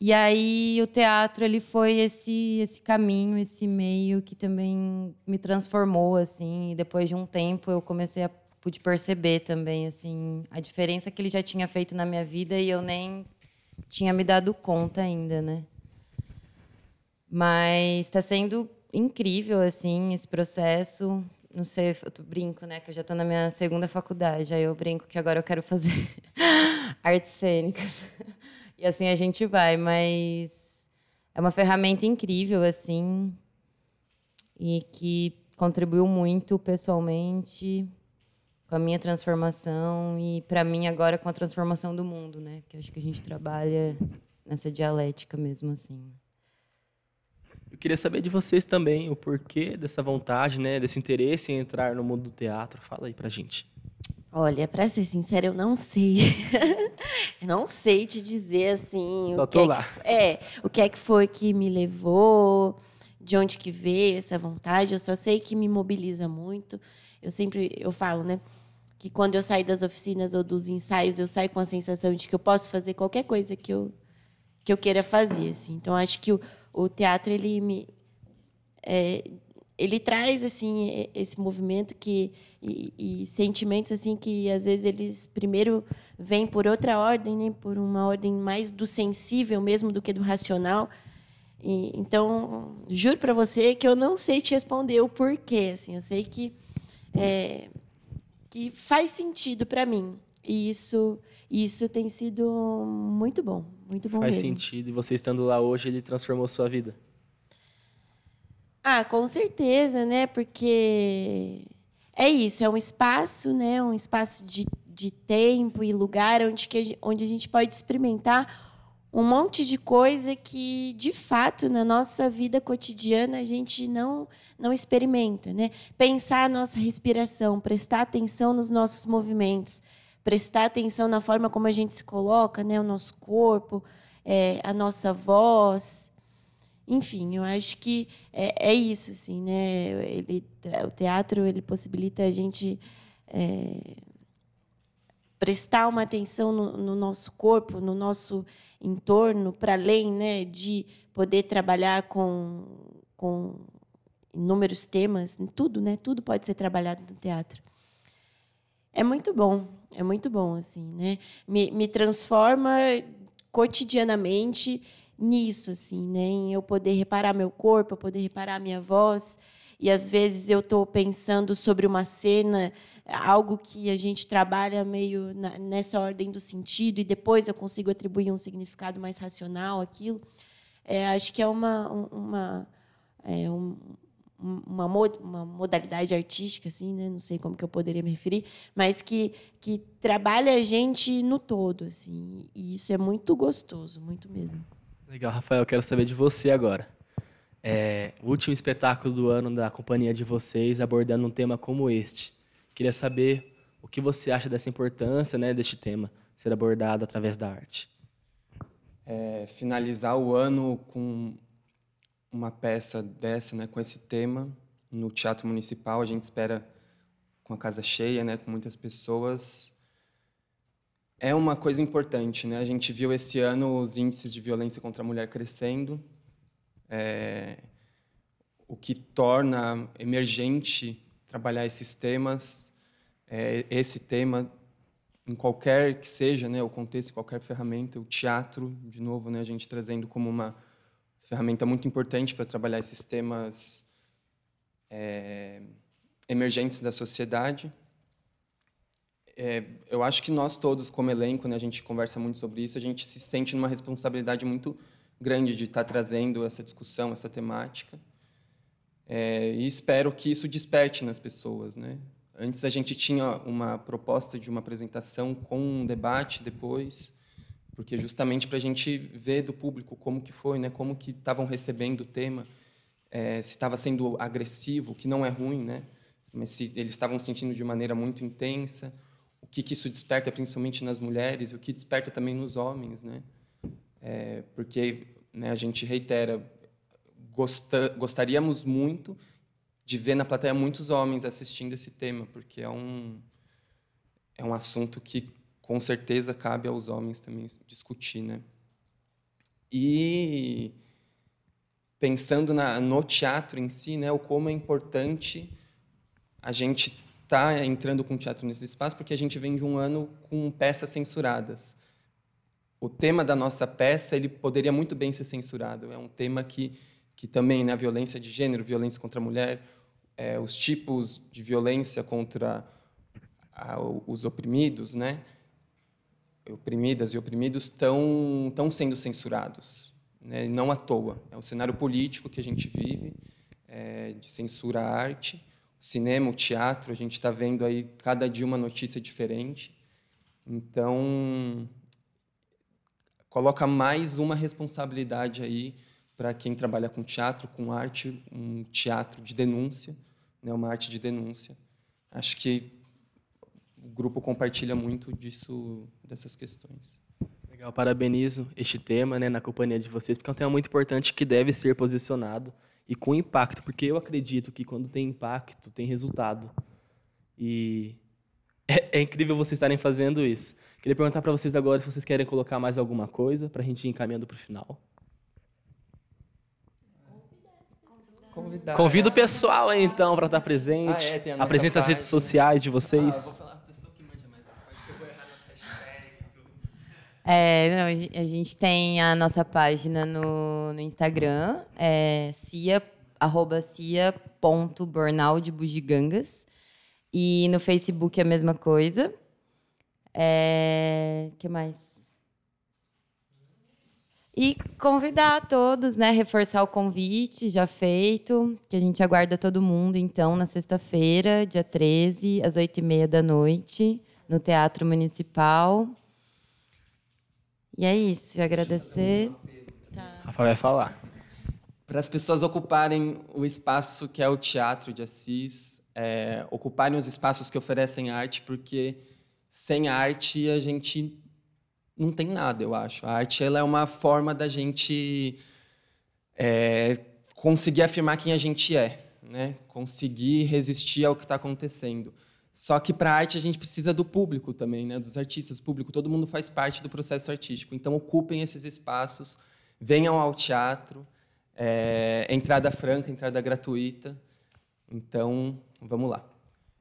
E 0.00 0.12
aí 0.12 0.80
o 0.80 0.86
teatro 0.86 1.44
ele 1.44 1.58
foi 1.58 1.96
esse 1.96 2.60
esse 2.60 2.80
caminho, 2.80 3.36
esse 3.36 3.66
meio 3.66 4.22
que 4.22 4.36
também 4.36 5.12
me 5.26 5.38
transformou 5.38 6.16
assim. 6.16 6.70
E 6.70 6.74
depois 6.76 7.08
de 7.08 7.14
um 7.14 7.26
tempo 7.26 7.70
eu 7.70 7.82
comecei 7.82 8.22
a 8.22 8.30
pude 8.60 8.80
perceber 8.80 9.40
também 9.40 9.86
assim 9.86 10.44
a 10.50 10.60
diferença 10.60 11.10
que 11.10 11.20
ele 11.22 11.28
já 11.28 11.42
tinha 11.42 11.66
feito 11.68 11.94
na 11.94 12.04
minha 12.04 12.24
vida 12.24 12.58
e 12.58 12.68
eu 12.68 12.82
nem 12.82 13.24
tinha 13.88 14.12
me 14.12 14.24
dado 14.24 14.52
conta 14.52 15.00
ainda, 15.02 15.40
né? 15.40 15.64
Mas 17.30 18.06
está 18.06 18.20
sendo 18.22 18.68
incrível, 18.92 19.60
assim, 19.60 20.14
esse 20.14 20.26
processo. 20.26 21.22
Não 21.54 21.64
sei, 21.64 21.90
eu 21.90 22.24
brinco, 22.24 22.66
né? 22.66 22.80
Que 22.80 22.90
eu 22.90 22.94
já 22.94 23.02
estou 23.02 23.16
na 23.16 23.24
minha 23.24 23.50
segunda 23.50 23.86
faculdade. 23.86 24.52
Aí 24.54 24.62
eu 24.62 24.74
brinco 24.74 25.06
que 25.06 25.18
agora 25.18 25.38
eu 25.38 25.42
quero 25.42 25.62
fazer 25.62 26.08
artes 27.02 27.30
cênicas. 27.30 28.10
E 28.78 28.86
assim 28.86 29.08
a 29.08 29.16
gente 29.16 29.44
vai, 29.44 29.76
mas 29.76 30.88
é 31.34 31.40
uma 31.40 31.50
ferramenta 31.50 32.06
incrível, 32.06 32.62
assim, 32.62 33.34
e 34.58 34.82
que 34.92 35.36
contribuiu 35.56 36.06
muito 36.06 36.58
pessoalmente 36.58 37.88
com 38.68 38.76
a 38.76 38.78
minha 38.78 38.98
transformação 38.98 40.18
e 40.20 40.42
para 40.42 40.62
mim 40.62 40.86
agora 40.86 41.16
com 41.16 41.28
a 41.28 41.32
transformação 41.32 41.96
do 41.96 42.04
mundo, 42.04 42.40
né? 42.40 42.60
Porque 42.60 42.76
acho 42.76 42.92
que 42.92 42.98
a 42.98 43.02
gente 43.02 43.22
trabalha 43.22 43.96
nessa 44.44 44.70
dialética 44.70 45.36
mesmo 45.36 45.72
assim. 45.72 46.12
Eu 47.72 47.78
queria 47.78 47.96
saber 47.96 48.20
de 48.20 48.28
vocês 48.28 48.64
também 48.64 49.10
o 49.10 49.16
porquê 49.16 49.76
dessa 49.76 50.02
vontade, 50.02 50.58
né, 50.58 50.78
desse 50.80 50.98
interesse 50.98 51.52
em 51.52 51.58
entrar 51.58 51.94
no 51.94 52.04
mundo 52.04 52.24
do 52.24 52.30
teatro. 52.30 52.80
Fala 52.80 53.06
aí 53.06 53.14
pra 53.14 53.28
gente. 53.28 53.70
Olha, 54.30 54.68
para 54.68 54.86
ser 54.88 55.04
sincera, 55.04 55.46
eu 55.46 55.54
não 55.54 55.74
sei. 55.74 56.18
eu 57.40 57.48
não 57.48 57.66
sei 57.66 58.06
te 58.06 58.22
dizer 58.22 58.74
assim. 58.74 59.32
Só 59.34 59.44
o 59.44 59.46
tô 59.46 59.62
que 59.62 59.68
lá. 59.68 59.86
É, 60.04 60.36
que, 60.36 60.44
é, 60.44 60.60
o 60.62 60.68
que 60.68 60.80
é 60.82 60.88
que 60.88 60.98
foi 60.98 61.26
que 61.26 61.54
me 61.54 61.70
levou, 61.70 62.78
de 63.18 63.36
onde 63.36 63.56
que 63.56 63.70
veio 63.70 64.18
essa 64.18 64.36
vontade. 64.36 64.92
Eu 64.92 64.98
só 64.98 65.14
sei 65.14 65.40
que 65.40 65.56
me 65.56 65.68
mobiliza 65.68 66.28
muito. 66.28 66.78
Eu 67.22 67.30
sempre 67.30 67.74
eu 67.78 67.90
falo, 67.90 68.22
né? 68.22 68.40
Que 68.98 69.08
quando 69.08 69.36
eu 69.36 69.42
saio 69.42 69.64
das 69.64 69.82
oficinas 69.82 70.34
ou 70.34 70.42
dos 70.42 70.68
ensaios, 70.68 71.18
eu 71.18 71.26
saio 71.26 71.48
com 71.50 71.60
a 71.60 71.64
sensação 71.64 72.14
de 72.14 72.26
que 72.26 72.34
eu 72.34 72.38
posso 72.38 72.68
fazer 72.68 72.94
qualquer 72.94 73.24
coisa 73.24 73.54
que 73.54 73.72
eu, 73.72 73.92
que 74.64 74.72
eu 74.72 74.76
queira 74.76 75.02
fazer. 75.02 75.50
Assim. 75.50 75.74
Então, 75.74 75.94
acho 75.94 76.18
que 76.20 76.32
o, 76.32 76.40
o 76.72 76.88
teatro 76.88 77.32
ele 77.32 77.60
me 77.60 77.88
é, 78.84 79.22
ele 79.76 80.00
traz 80.00 80.42
assim 80.42 81.08
esse 81.14 81.38
movimento 81.38 81.94
que 81.94 82.32
e, 82.60 82.92
e, 82.98 83.26
sentimentos 83.26 83.92
assim 83.92 84.16
que 84.16 84.50
às 84.50 84.64
vezes 84.64 84.84
eles 84.84 85.26
primeiro 85.28 85.84
vêm 86.18 86.46
por 86.46 86.66
outra 86.66 86.98
ordem, 86.98 87.36
né? 87.36 87.54
por 87.60 87.78
uma 87.78 88.06
ordem 88.08 88.32
mais 88.32 88.70
do 88.72 88.86
sensível 88.86 89.60
mesmo 89.60 89.92
do 89.92 90.02
que 90.02 90.12
do 90.12 90.20
racional. 90.20 90.90
E, 91.62 91.92
então, 91.96 92.76
juro 92.88 93.16
para 93.16 93.32
você 93.32 93.74
que 93.74 93.86
eu 93.86 93.94
não 93.94 94.18
sei 94.18 94.40
te 94.40 94.54
responder 94.54 95.00
o 95.00 95.08
porquê. 95.08 95.72
Assim, 95.74 95.94
eu 95.94 96.00
sei 96.00 96.24
que 96.24 96.52
é, 97.14 97.68
que 98.50 98.70
faz 98.70 99.10
sentido 99.10 99.66
para 99.66 99.84
mim. 99.84 100.18
E 100.44 100.70
isso, 100.70 101.18
isso 101.50 101.88
tem 101.88 102.08
sido 102.08 102.44
muito 102.86 103.42
bom, 103.42 103.64
muito 103.88 104.08
bom 104.08 104.20
faz 104.20 104.36
mesmo. 104.36 104.48
Faz 104.48 104.62
sentido. 104.62 104.88
E 104.88 104.92
você 104.92 105.14
estando 105.14 105.44
lá 105.44 105.60
hoje, 105.60 105.88
ele 105.88 106.00
transformou 106.00 106.48
sua 106.48 106.68
vida? 106.68 106.94
Ah, 108.82 109.04
com 109.04 109.26
certeza, 109.26 110.06
né? 110.06 110.26
Porque 110.26 111.66
é 112.16 112.28
isso, 112.28 112.64
é 112.64 112.68
um 112.68 112.76
espaço, 112.76 113.52
né? 113.52 113.82
Um 113.82 113.92
espaço 113.92 114.44
de, 114.44 114.66
de 114.86 115.10
tempo 115.10 115.84
e 115.84 115.92
lugar 115.92 116.40
onde, 116.42 116.66
que, 116.68 116.96
onde 117.02 117.24
a 117.24 117.26
gente 117.26 117.48
pode 117.48 117.74
experimentar 117.74 118.67
um 119.12 119.22
monte 119.22 119.64
de 119.64 119.78
coisa 119.78 120.36
que, 120.36 120.92
de 120.94 121.12
fato, 121.12 121.68
na 121.68 121.84
nossa 121.84 122.28
vida 122.28 122.60
cotidiana 122.60 123.38
a 123.38 123.44
gente 123.44 123.88
não 123.88 124.28
não 124.58 124.72
experimenta, 124.72 125.52
né? 125.52 125.70
Pensar 125.96 126.44
a 126.44 126.48
nossa 126.48 126.78
respiração, 126.78 127.60
prestar 127.60 128.00
atenção 128.00 128.52
nos 128.52 128.70
nossos 128.70 129.06
movimentos, 129.06 129.80
prestar 130.24 130.64
atenção 130.64 131.06
na 131.06 131.20
forma 131.20 131.48
como 131.48 131.68
a 131.68 131.72
gente 131.72 131.94
se 131.94 132.02
coloca, 132.02 132.64
né? 132.64 132.80
O 132.80 132.82
nosso 132.82 133.14
corpo, 133.18 133.84
é, 134.24 134.60
a 134.64 134.74
nossa 134.74 135.12
voz, 135.12 136.12
enfim, 136.88 137.36
eu 137.36 137.44
acho 137.44 137.76
que 137.78 138.08
é, 138.32 138.70
é 138.70 138.74
isso, 138.74 139.12
assim, 139.12 139.42
né? 139.42 139.90
Ele, 140.10 140.44
o 140.84 140.90
teatro 140.90 141.46
ele 141.46 141.62
possibilita 141.62 142.24
a 142.24 142.30
gente 142.30 142.80
é, 143.28 143.96
prestar 145.38 145.88
uma 145.88 146.02
atenção 146.02 146.52
no, 146.52 146.76
no, 146.76 146.94
nosso 146.94 147.32
corpo, 147.32 147.80
no 147.80 147.94
nosso 147.94 148.44
entorno, 148.80 149.52
para 149.52 149.74
além 149.74 150.12
né, 150.12 150.44
de 150.44 150.84
poder 151.14 151.44
trabalhar 151.44 152.04
com, 152.04 152.64
com 153.16 153.54
inúmeros 154.34 154.84
temas, 154.84 155.38
tudo, 155.54 155.80
né? 155.80 155.96
Tudo 155.96 156.22
pode 156.22 156.46
ser 156.46 156.54
trabalhado 156.54 157.02
no 157.08 157.18
teatro. 157.18 157.62
É 158.92 159.02
muito 159.02 159.32
bom, 159.32 159.68
é 159.94 160.02
muito 160.02 160.28
bom, 160.28 160.54
assim, 160.54 160.92
né? 160.94 161.18
Me, 161.46 161.70
me 161.70 161.86
transforma 161.86 162.78
cotidianamente 163.50 164.82
nisso, 165.18 165.72
assim, 165.72 166.02
né? 166.02 166.20
Em 166.20 166.52
eu 166.52 166.62
poder 166.62 166.92
reparar 166.92 167.32
meu 167.32 167.50
corpo, 167.50 167.94
eu 167.94 167.98
poder 167.98 168.20
reparar 168.20 168.60
minha 168.60 168.80
voz. 168.80 169.38
E 169.80 169.90
às 169.90 170.10
vezes 170.10 170.48
eu 170.48 170.60
estou 170.60 170.84
pensando 170.84 171.54
sobre 171.54 171.86
uma 171.86 172.04
cena 172.04 172.72
algo 173.08 173.56
que 173.56 173.88
a 173.88 173.96
gente 173.96 174.26
trabalha 174.26 174.84
meio 174.84 175.32
na, 175.34 175.58
nessa 175.58 175.98
ordem 175.98 176.30
do 176.30 176.38
sentido 176.38 176.98
e 176.98 177.04
depois 177.04 177.48
eu 177.48 177.54
consigo 177.54 177.90
atribuir 177.90 178.30
um 178.30 178.36
significado 178.36 179.00
mais 179.00 179.18
racional 179.18 179.80
àquilo. 179.80 180.20
É, 180.84 181.08
acho 181.08 181.32
que 181.32 181.40
é 181.40 181.46
uma, 181.46 181.88
uma, 181.90 182.68
é 183.24 183.50
um, 183.50 183.76
uma, 184.38 184.86
uma 184.86 185.44
modalidade 185.44 186.14
artística, 186.14 186.68
assim, 186.68 186.92
né? 186.92 187.08
não 187.08 187.18
sei 187.18 187.38
como 187.38 187.56
que 187.56 187.64
eu 187.64 187.68
poderia 187.68 188.02
me 188.02 188.10
referir, 188.10 188.44
mas 188.74 189.00
que, 189.00 189.32
que 189.60 189.78
trabalha 190.00 190.54
a 190.54 190.62
gente 190.62 191.22
no 191.22 191.38
todo. 191.38 191.84
Assim, 191.84 192.46
e 192.54 192.74
isso 192.74 192.92
é 192.92 192.98
muito 192.98 193.34
gostoso, 193.34 194.00
muito 194.00 194.30
mesmo. 194.30 194.64
Legal, 195.08 195.32
Rafael, 195.32 195.64
quero 195.64 195.82
saber 195.82 196.04
de 196.04 196.14
você 196.14 196.50
agora. 196.50 196.97
É, 197.62 198.12
último 198.22 198.54
espetáculo 198.54 199.12
do 199.12 199.28
ano 199.30 199.54
da 199.54 199.70
companhia 199.70 200.14
de 200.14 200.24
vocês 200.24 200.80
abordando 200.80 201.26
um 201.26 201.30
tema 201.30 201.58
como 201.58 201.90
este. 201.90 202.32
Queria 202.74 202.92
saber 202.92 203.54
o 203.82 203.88
que 203.88 204.00
você 204.00 204.30
acha 204.30 204.48
dessa 204.48 204.68
importância 204.68 205.38
né, 205.38 205.52
deste 205.52 205.76
tema 205.76 206.10
ser 206.36 206.52
abordado 206.52 207.04
através 207.04 207.36
da 207.36 207.50
arte. 207.50 207.90
É, 209.04 209.46
finalizar 209.48 210.16
o 210.16 210.34
ano 210.34 210.78
com 210.88 211.34
uma 212.30 212.50
peça 212.50 213.02
dessa, 213.02 213.56
né, 213.56 213.66
com 213.66 213.80
esse 213.80 213.98
tema, 213.98 214.48
no 214.90 215.10
Teatro 215.10 215.48
Municipal, 215.48 216.00
a 216.00 216.06
gente 216.06 216.22
espera 216.22 216.66
com 217.42 217.54
a 217.54 217.56
casa 217.56 217.82
cheia, 217.82 218.22
né, 218.22 218.36
com 218.36 218.50
muitas 218.50 218.76
pessoas. 218.76 219.72
é 221.18 221.34
uma 221.34 221.56
coisa 221.56 221.82
importante, 221.82 222.46
né? 222.46 222.58
A 222.58 222.64
gente 222.64 222.92
viu 222.92 223.12
esse 223.12 223.40
ano 223.40 223.80
os 223.80 223.96
índices 223.96 224.32
de 224.32 224.40
violência 224.40 224.80
contra 224.80 225.02
a 225.02 225.06
mulher 225.06 225.28
crescendo, 225.28 226.00
é, 226.88 227.58
o 228.66 228.76
que 228.76 228.94
torna 228.94 229.88
emergente 229.98 231.02
trabalhar 231.26 231.66
esses 231.66 231.94
temas, 231.94 232.74
é, 233.26 233.66
esse 233.70 234.00
tema 234.00 234.50
em 235.26 235.34
qualquer 235.34 236.00
que 236.00 236.08
seja, 236.08 236.48
né, 236.48 236.62
o 236.62 236.70
contexto, 236.70 237.12
qualquer 237.12 237.38
ferramenta, 237.40 238.00
o 238.00 238.04
teatro, 238.04 238.74
de 238.84 239.02
novo, 239.02 239.30
né, 239.30 239.40
a 239.40 239.44
gente 239.44 239.68
trazendo 239.68 240.08
como 240.08 240.28
uma 240.30 240.56
ferramenta 241.22 241.66
muito 241.66 241.86
importante 241.86 242.34
para 242.34 242.46
trabalhar 242.46 242.78
esses 242.78 243.04
temas 243.04 243.86
é, 244.88 245.60
emergentes 246.26 246.80
da 246.80 246.90
sociedade. 246.90 247.70
É, 249.36 249.62
eu 249.90 250.02
acho 250.02 250.22
que 250.22 250.30
nós 250.30 250.56
todos, 250.56 250.88
como 250.88 251.10
elenco, 251.10 251.46
né, 251.46 251.56
a 251.56 251.60
gente 251.60 251.82
conversa 251.82 252.18
muito 252.18 252.38
sobre 252.38 252.62
isso, 252.62 252.78
a 252.78 252.80
gente 252.80 253.06
se 253.06 253.20
sente 253.20 253.54
numa 253.54 253.68
responsabilidade 253.68 254.46
muito 254.46 254.78
grande 255.20 255.54
de 255.56 255.64
estar 255.64 255.84
trazendo 255.84 256.44
essa 256.44 256.62
discussão, 256.62 257.12
essa 257.12 257.28
temática. 257.28 257.98
É, 259.06 259.52
e 259.52 259.66
espero 259.66 260.12
que 260.12 260.30
isso 260.30 260.46
desperte 260.46 261.04
nas 261.04 261.18
pessoas, 261.18 261.76
né? 261.76 261.98
Antes 262.38 262.64
a 262.64 262.68
gente 262.68 262.94
tinha 262.94 263.36
uma 263.38 263.78
proposta 263.78 264.38
de 264.38 264.48
uma 264.48 264.60
apresentação 264.60 265.34
com 265.34 265.58
um 265.58 265.86
debate 265.86 266.42
depois, 266.42 267.12
porque 267.74 267.98
justamente 267.98 268.46
para 268.46 268.58
a 268.58 268.60
gente 268.60 268.96
ver 268.96 269.42
do 269.42 269.52
público 269.52 269.96
como 269.96 270.20
que 270.20 270.32
foi, 270.32 270.58
né? 270.58 270.70
Como 270.70 270.94
que 270.94 271.10
estavam 271.10 271.46
recebendo 271.46 272.02
o 272.02 272.04
tema, 272.04 272.46
é, 273.10 273.42
se 273.42 273.50
estava 273.50 273.76
sendo 273.76 274.16
agressivo, 274.20 274.94
que 274.94 275.08
não 275.08 275.24
é 275.24 275.30
ruim, 275.30 275.64
né? 275.64 275.82
Mas 276.32 276.50
se 276.50 276.72
eles 276.76 276.92
estavam 276.92 277.18
sentindo 277.18 277.54
de 277.54 277.64
maneira 277.64 277.94
muito 277.94 278.24
intensa, 278.24 278.94
o 279.40 279.46
que, 279.46 279.62
que 279.62 279.72
isso 279.72 279.88
desperta 279.88 280.30
principalmente 280.30 280.84
nas 280.84 280.98
mulheres, 280.98 281.52
o 281.52 281.58
que 281.58 281.72
desperta 281.72 282.10
também 282.10 282.34
nos 282.34 282.56
homens, 282.56 283.02
né? 283.02 283.22
É, 284.00 284.42
porque 284.54 285.06
né, 285.32 285.50
a 285.50 285.54
gente 285.54 285.84
reitera, 285.84 286.44
gosta, 287.32 287.88
gostaríamos 287.90 288.64
muito 288.64 289.16
de 289.84 289.96
ver 289.96 290.14
na 290.14 290.24
plateia 290.24 290.52
muitos 290.52 290.90
homens 290.90 291.24
assistindo 291.24 291.72
esse 291.72 291.92
tema, 291.92 292.26
porque 292.26 292.60
é 292.60 292.68
um, 292.68 293.20
é 294.36 294.44
um 294.44 294.52
assunto 294.52 295.00
que 295.00 295.30
com 295.62 295.80
certeza 295.80 296.34
cabe 296.34 296.68
aos 296.68 296.88
homens 296.88 297.20
também 297.20 297.46
discutir. 297.66 298.22
Né? 298.22 298.40
E 299.70 300.72
pensando 301.98 302.54
na, 302.54 302.80
no 302.80 303.02
teatro 303.02 303.58
em 303.58 303.68
si, 303.68 303.96
né, 303.96 304.12
o 304.12 304.18
como 304.18 304.48
é 304.48 304.52
importante 304.52 305.52
a 306.40 306.52
gente 306.52 307.02
estar 307.24 307.56
tá 307.56 307.64
entrando 307.64 308.04
com 308.04 308.14
o 308.14 308.18
teatro 308.18 308.46
nesse 308.46 308.64
espaço, 308.64 308.96
porque 308.96 309.12
a 309.12 309.18
gente 309.18 309.38
vem 309.38 309.56
de 309.56 309.64
um 309.64 309.76
ano 309.76 310.08
com 310.28 310.50
peças 310.50 310.90
censuradas 310.90 311.76
o 312.80 312.88
tema 312.88 313.24
da 313.24 313.34
nossa 313.34 313.66
peça 313.66 314.16
ele 314.16 314.28
poderia 314.28 314.72
muito 314.72 314.94
bem 314.94 315.12
ser 315.12 315.24
censurado. 315.24 315.92
É 315.92 315.98
um 315.98 316.08
tema 316.08 316.44
que, 316.44 316.78
que 317.16 317.26
também, 317.26 317.64
né, 317.64 317.74
violência 317.76 318.20
de 318.20 318.30
gênero, 318.30 318.62
violência 318.62 319.00
contra 319.00 319.20
a 319.20 319.22
mulher, 319.22 319.62
é, 320.16 320.38
os 320.38 320.54
tipos 320.54 321.20
de 321.30 321.42
violência 321.42 322.02
contra 322.02 322.64
a, 323.52 323.80
os 324.06 324.24
oprimidos, 324.24 324.94
né, 324.94 325.24
oprimidas 326.48 327.12
e 327.12 327.18
oprimidos, 327.18 327.64
estão, 327.64 328.46
estão 328.48 328.70
sendo 328.70 328.96
censurados. 328.96 329.92
Né, 330.20 330.48
não 330.48 330.70
à 330.70 330.76
toa. 330.76 331.22
É 331.30 331.36
o 331.36 331.42
cenário 331.42 331.74
político 331.74 332.28
que 332.28 332.40
a 332.40 332.44
gente 332.44 332.68
vive, 332.68 333.12
é, 333.66 334.12
de 334.12 334.28
censura 334.28 334.80
à 334.80 334.88
arte. 334.88 335.44
O 335.80 335.84
cinema, 335.84 336.30
o 336.30 336.34
teatro, 336.34 336.92
a 336.92 336.94
gente 336.94 337.12
está 337.12 337.30
vendo 337.30 337.64
aí 337.64 337.84
cada 337.98 338.28
dia 338.28 338.44
uma 338.44 338.58
notícia 338.58 339.00
diferente. 339.00 339.76
Então, 340.46 341.68
coloca 343.28 343.66
mais 343.66 344.18
uma 344.18 344.34
responsabilidade 344.34 345.42
aí 345.42 345.74
para 346.16 346.34
quem 346.34 346.54
trabalha 346.54 346.88
com 346.88 347.02
teatro, 347.02 347.46
com 347.48 347.72
arte, 347.72 348.22
um 348.32 348.64
teatro 348.64 349.22
de 349.22 349.34
denúncia, 349.34 349.96
né, 350.42 350.52
uma 350.52 350.68
arte 350.68 350.90
de 350.90 350.98
denúncia. 350.98 351.56
Acho 352.10 352.36
que 352.36 352.72
o 353.76 353.88
grupo 353.88 354.20
compartilha 354.20 354.74
muito 354.74 355.12
disso, 355.12 355.86
dessas 356.02 356.34
questões. 356.34 356.98
Legal, 357.48 357.72
parabenizo 357.72 358.48
este 358.56 358.78
tema 358.78 359.18
né, 359.18 359.28
na 359.28 359.40
companhia 359.40 359.78
de 359.78 359.88
vocês, 359.88 360.18
porque 360.18 360.30
é 360.30 360.32
um 360.32 360.34
tema 360.34 360.50
muito 360.50 360.66
importante 360.66 361.14
que 361.14 361.24
deve 361.24 361.52
ser 361.52 361.74
posicionado 361.74 362.52
e 362.88 362.94
com 362.94 363.14
impacto, 363.14 363.62
porque 363.62 363.86
eu 363.86 363.96
acredito 363.96 364.50
que 364.50 364.64
quando 364.64 364.88
tem 364.88 365.08
impacto, 365.08 365.70
tem 365.70 365.86
resultado. 365.86 366.50
E 367.36 367.94
é, 368.66 368.88
é 368.98 369.02
incrível 369.02 369.36
vocês 369.36 369.52
estarem 369.52 369.78
fazendo 369.78 370.24
isso. 370.24 370.56
Queria 370.80 370.94
perguntar 370.94 371.20
para 371.20 371.32
vocês 371.32 371.56
agora 371.56 371.80
se 371.80 371.86
vocês 371.86 372.04
querem 372.04 372.24
colocar 372.24 372.58
mais 372.60 372.78
alguma 372.78 373.08
coisa 373.08 373.48
para 373.48 373.62
a 373.62 373.64
gente 373.64 373.84
ir 373.84 373.90
encaminhando 373.90 374.26
para 374.26 374.36
o 374.36 374.38
final. 374.38 374.80
Convidar. 378.32 378.76
Convido 378.76 379.08
o 379.08 379.12
pessoal 379.12 379.68
aí, 379.68 379.82
então, 379.82 380.14
para 380.14 380.26
estar 380.26 380.40
presente. 380.40 381.04
Ah, 381.12 381.30
é, 381.30 381.36
Apresenta 381.40 381.80
as 381.80 381.88
redes 381.88 382.06
sociais 382.06 382.62
de 382.62 382.70
vocês. 382.70 383.02
Ah, 383.02 383.30
vou 383.30 383.38
falar 383.38 383.52
a 383.54 383.56
pessoa 383.56 383.92
que 383.92 384.02
manja 384.04 384.28
mais 384.30 384.44
parte, 384.44 384.88
eu 384.88 384.96
vou 384.96 385.08
errar 385.08 385.26
nas 385.26 385.60
hashtags 385.60 386.20
e 386.20 386.24
tudo. 386.32 386.50
É, 387.24 387.76
não, 387.76 388.20
a 388.22 388.26
gente 388.26 388.56
tem 388.56 389.02
a 389.02 389.16
nossa 389.16 389.44
página 389.44 390.06
no, 390.06 390.72
no 390.72 390.80
Instagram, 390.80 391.62
é 391.76 392.30
cia, 392.32 392.80
arroba 393.18 393.60
cia.bornal 393.60 395.40
de 395.40 395.50
bugigangas. 395.50 396.46
E 397.12 397.48
no 397.50 397.58
Facebook 397.58 398.20
é 398.20 398.22
a 398.22 398.26
mesma 398.26 398.54
coisa. 398.54 399.12
É... 400.20 401.30
que 401.38 401.48
mais? 401.48 401.98
E 404.36 404.56
convidar 404.78 405.46
todos, 405.46 405.96
né? 405.96 406.10
Reforçar 406.10 406.62
o 406.62 406.66
convite 406.66 407.48
já 407.48 407.68
feito, 407.68 408.58
que 408.68 408.74
a 408.74 408.80
gente 408.80 409.00
aguarda 409.00 409.38
todo 409.38 409.62
mundo, 409.62 409.96
então, 409.96 410.36
na 410.36 410.46
sexta-feira, 410.46 411.46
dia 411.46 411.62
13, 411.62 412.42
às 412.44 412.56
8h30 412.56 413.06
da 413.06 413.22
noite, 413.22 414.00
no 414.28 414.40
Teatro 414.40 414.84
Municipal. 414.84 415.88
E 417.76 417.84
é 417.84 417.96
isso, 417.96 418.40
agradecer. 418.42 419.30
Tá. 419.94 420.20
Rafa 420.24 420.42
vai 420.42 420.56
falar. 420.56 421.00
Para 421.86 422.00
as 422.00 422.08
pessoas 422.08 422.42
ocuparem 422.42 423.20
o 423.32 423.44
espaço 423.44 424.08
que 424.08 424.20
é 424.22 424.28
o 424.28 424.36
Teatro 424.36 424.92
de 424.92 425.02
Assis, 425.02 425.80
é, 425.94 426.44
ocuparem 426.50 426.98
os 426.98 427.06
espaços 427.06 427.50
que 427.50 427.58
oferecem 427.58 428.10
arte, 428.10 428.42
porque 428.42 428.98
sem 429.50 429.88
arte 429.88 430.48
a 430.48 430.58
gente 430.58 431.18
não 431.96 432.12
tem 432.12 432.28
nada, 432.28 432.62
eu 432.62 432.74
acho. 432.74 433.04
A 433.06 433.10
arte 433.10 433.42
ela 433.42 433.58
é 433.58 433.62
uma 433.62 433.86
forma 433.86 434.34
da 434.34 434.46
gente 434.46 435.38
é, 436.36 436.98
conseguir 437.34 437.82
afirmar 437.82 438.16
quem 438.16 438.32
a 438.32 438.36
gente 438.36 438.76
é, 438.76 439.10
né? 439.22 439.56
conseguir 439.66 440.44
resistir 440.44 441.04
ao 441.04 441.16
que 441.16 441.24
está 441.24 441.34
acontecendo. 441.34 442.14
Só 442.54 442.78
que 442.80 442.92
para 442.92 443.12
a 443.12 443.14
arte 443.14 443.36
a 443.36 443.40
gente 443.40 443.58
precisa 443.58 443.92
do 443.92 444.04
público 444.04 444.52
também, 444.52 444.86
né? 444.86 444.98
dos 444.98 445.16
artistas, 445.16 445.60
público. 445.60 445.92
Todo 445.92 446.08
mundo 446.08 446.26
faz 446.26 446.48
parte 446.48 446.82
do 446.82 446.88
processo 446.88 447.30
artístico. 447.30 447.74
Então 447.74 447.94
ocupem 447.94 448.42
esses 448.42 448.64
espaços, 448.64 449.38
venham 449.80 450.18
ao 450.18 450.34
teatro, 450.34 451.06
é, 451.54 452.26
entrada 452.30 452.70
franca, 452.70 453.10
entrada 453.10 453.40
gratuita. 453.40 454.16
Então 454.90 455.60
Vamos 455.80 456.10
lá. 456.10 456.24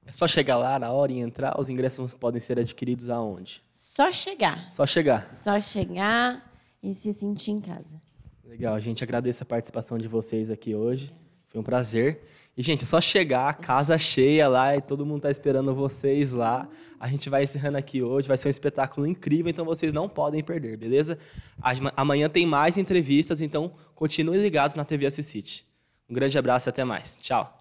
É 0.07 0.11
só 0.13 0.25
chegar 0.25 0.55
lá 0.55 0.79
na 0.79 0.89
hora 0.89 1.11
e 1.11 1.19
entrar? 1.19 1.59
Os 1.59 1.69
ingressos 1.69 2.13
podem 2.13 2.39
ser 2.39 2.57
adquiridos 2.57 3.09
aonde? 3.09 3.61
Só 3.73 4.11
chegar. 4.13 4.71
Só 4.71 4.85
chegar. 4.85 5.29
Só 5.29 5.59
chegar 5.59 6.49
e 6.81 6.93
se 6.93 7.11
sentir 7.11 7.51
em 7.51 7.59
casa. 7.59 8.01
Legal, 8.45 8.73
a 8.73 8.79
gente 8.79 9.03
agradece 9.03 9.43
a 9.43 9.45
participação 9.45 9.97
de 9.97 10.07
vocês 10.07 10.49
aqui 10.49 10.73
hoje. 10.73 11.13
Foi 11.49 11.59
um 11.59 11.63
prazer. 11.63 12.23
E, 12.55 12.63
gente, 12.63 12.85
é 12.85 12.87
só 12.87 13.01
chegar, 13.01 13.53
casa 13.57 13.97
cheia 13.97 14.47
lá 14.47 14.77
e 14.77 14.81
todo 14.81 15.05
mundo 15.05 15.17
está 15.17 15.29
esperando 15.29 15.75
vocês 15.75 16.31
lá. 16.31 16.69
A 16.97 17.09
gente 17.09 17.29
vai 17.29 17.43
encerrando 17.43 17.77
aqui 17.77 18.01
hoje, 18.01 18.29
vai 18.29 18.37
ser 18.37 18.47
um 18.47 18.49
espetáculo 18.49 19.05
incrível, 19.05 19.49
então 19.49 19.65
vocês 19.65 19.91
não 19.91 20.07
podem 20.07 20.41
perder, 20.41 20.77
beleza? 20.77 21.19
Amanhã 21.95 22.29
tem 22.29 22.47
mais 22.47 22.77
entrevistas, 22.77 23.41
então 23.41 23.73
continuem 23.93 24.41
ligados 24.41 24.75
na 24.77 24.85
TV 24.85 25.05
Assisite. 25.05 25.67
Um 26.09 26.13
grande 26.13 26.37
abraço 26.39 26.67
e 26.67 26.71
até 26.71 26.83
mais. 26.83 27.17
Tchau. 27.17 27.56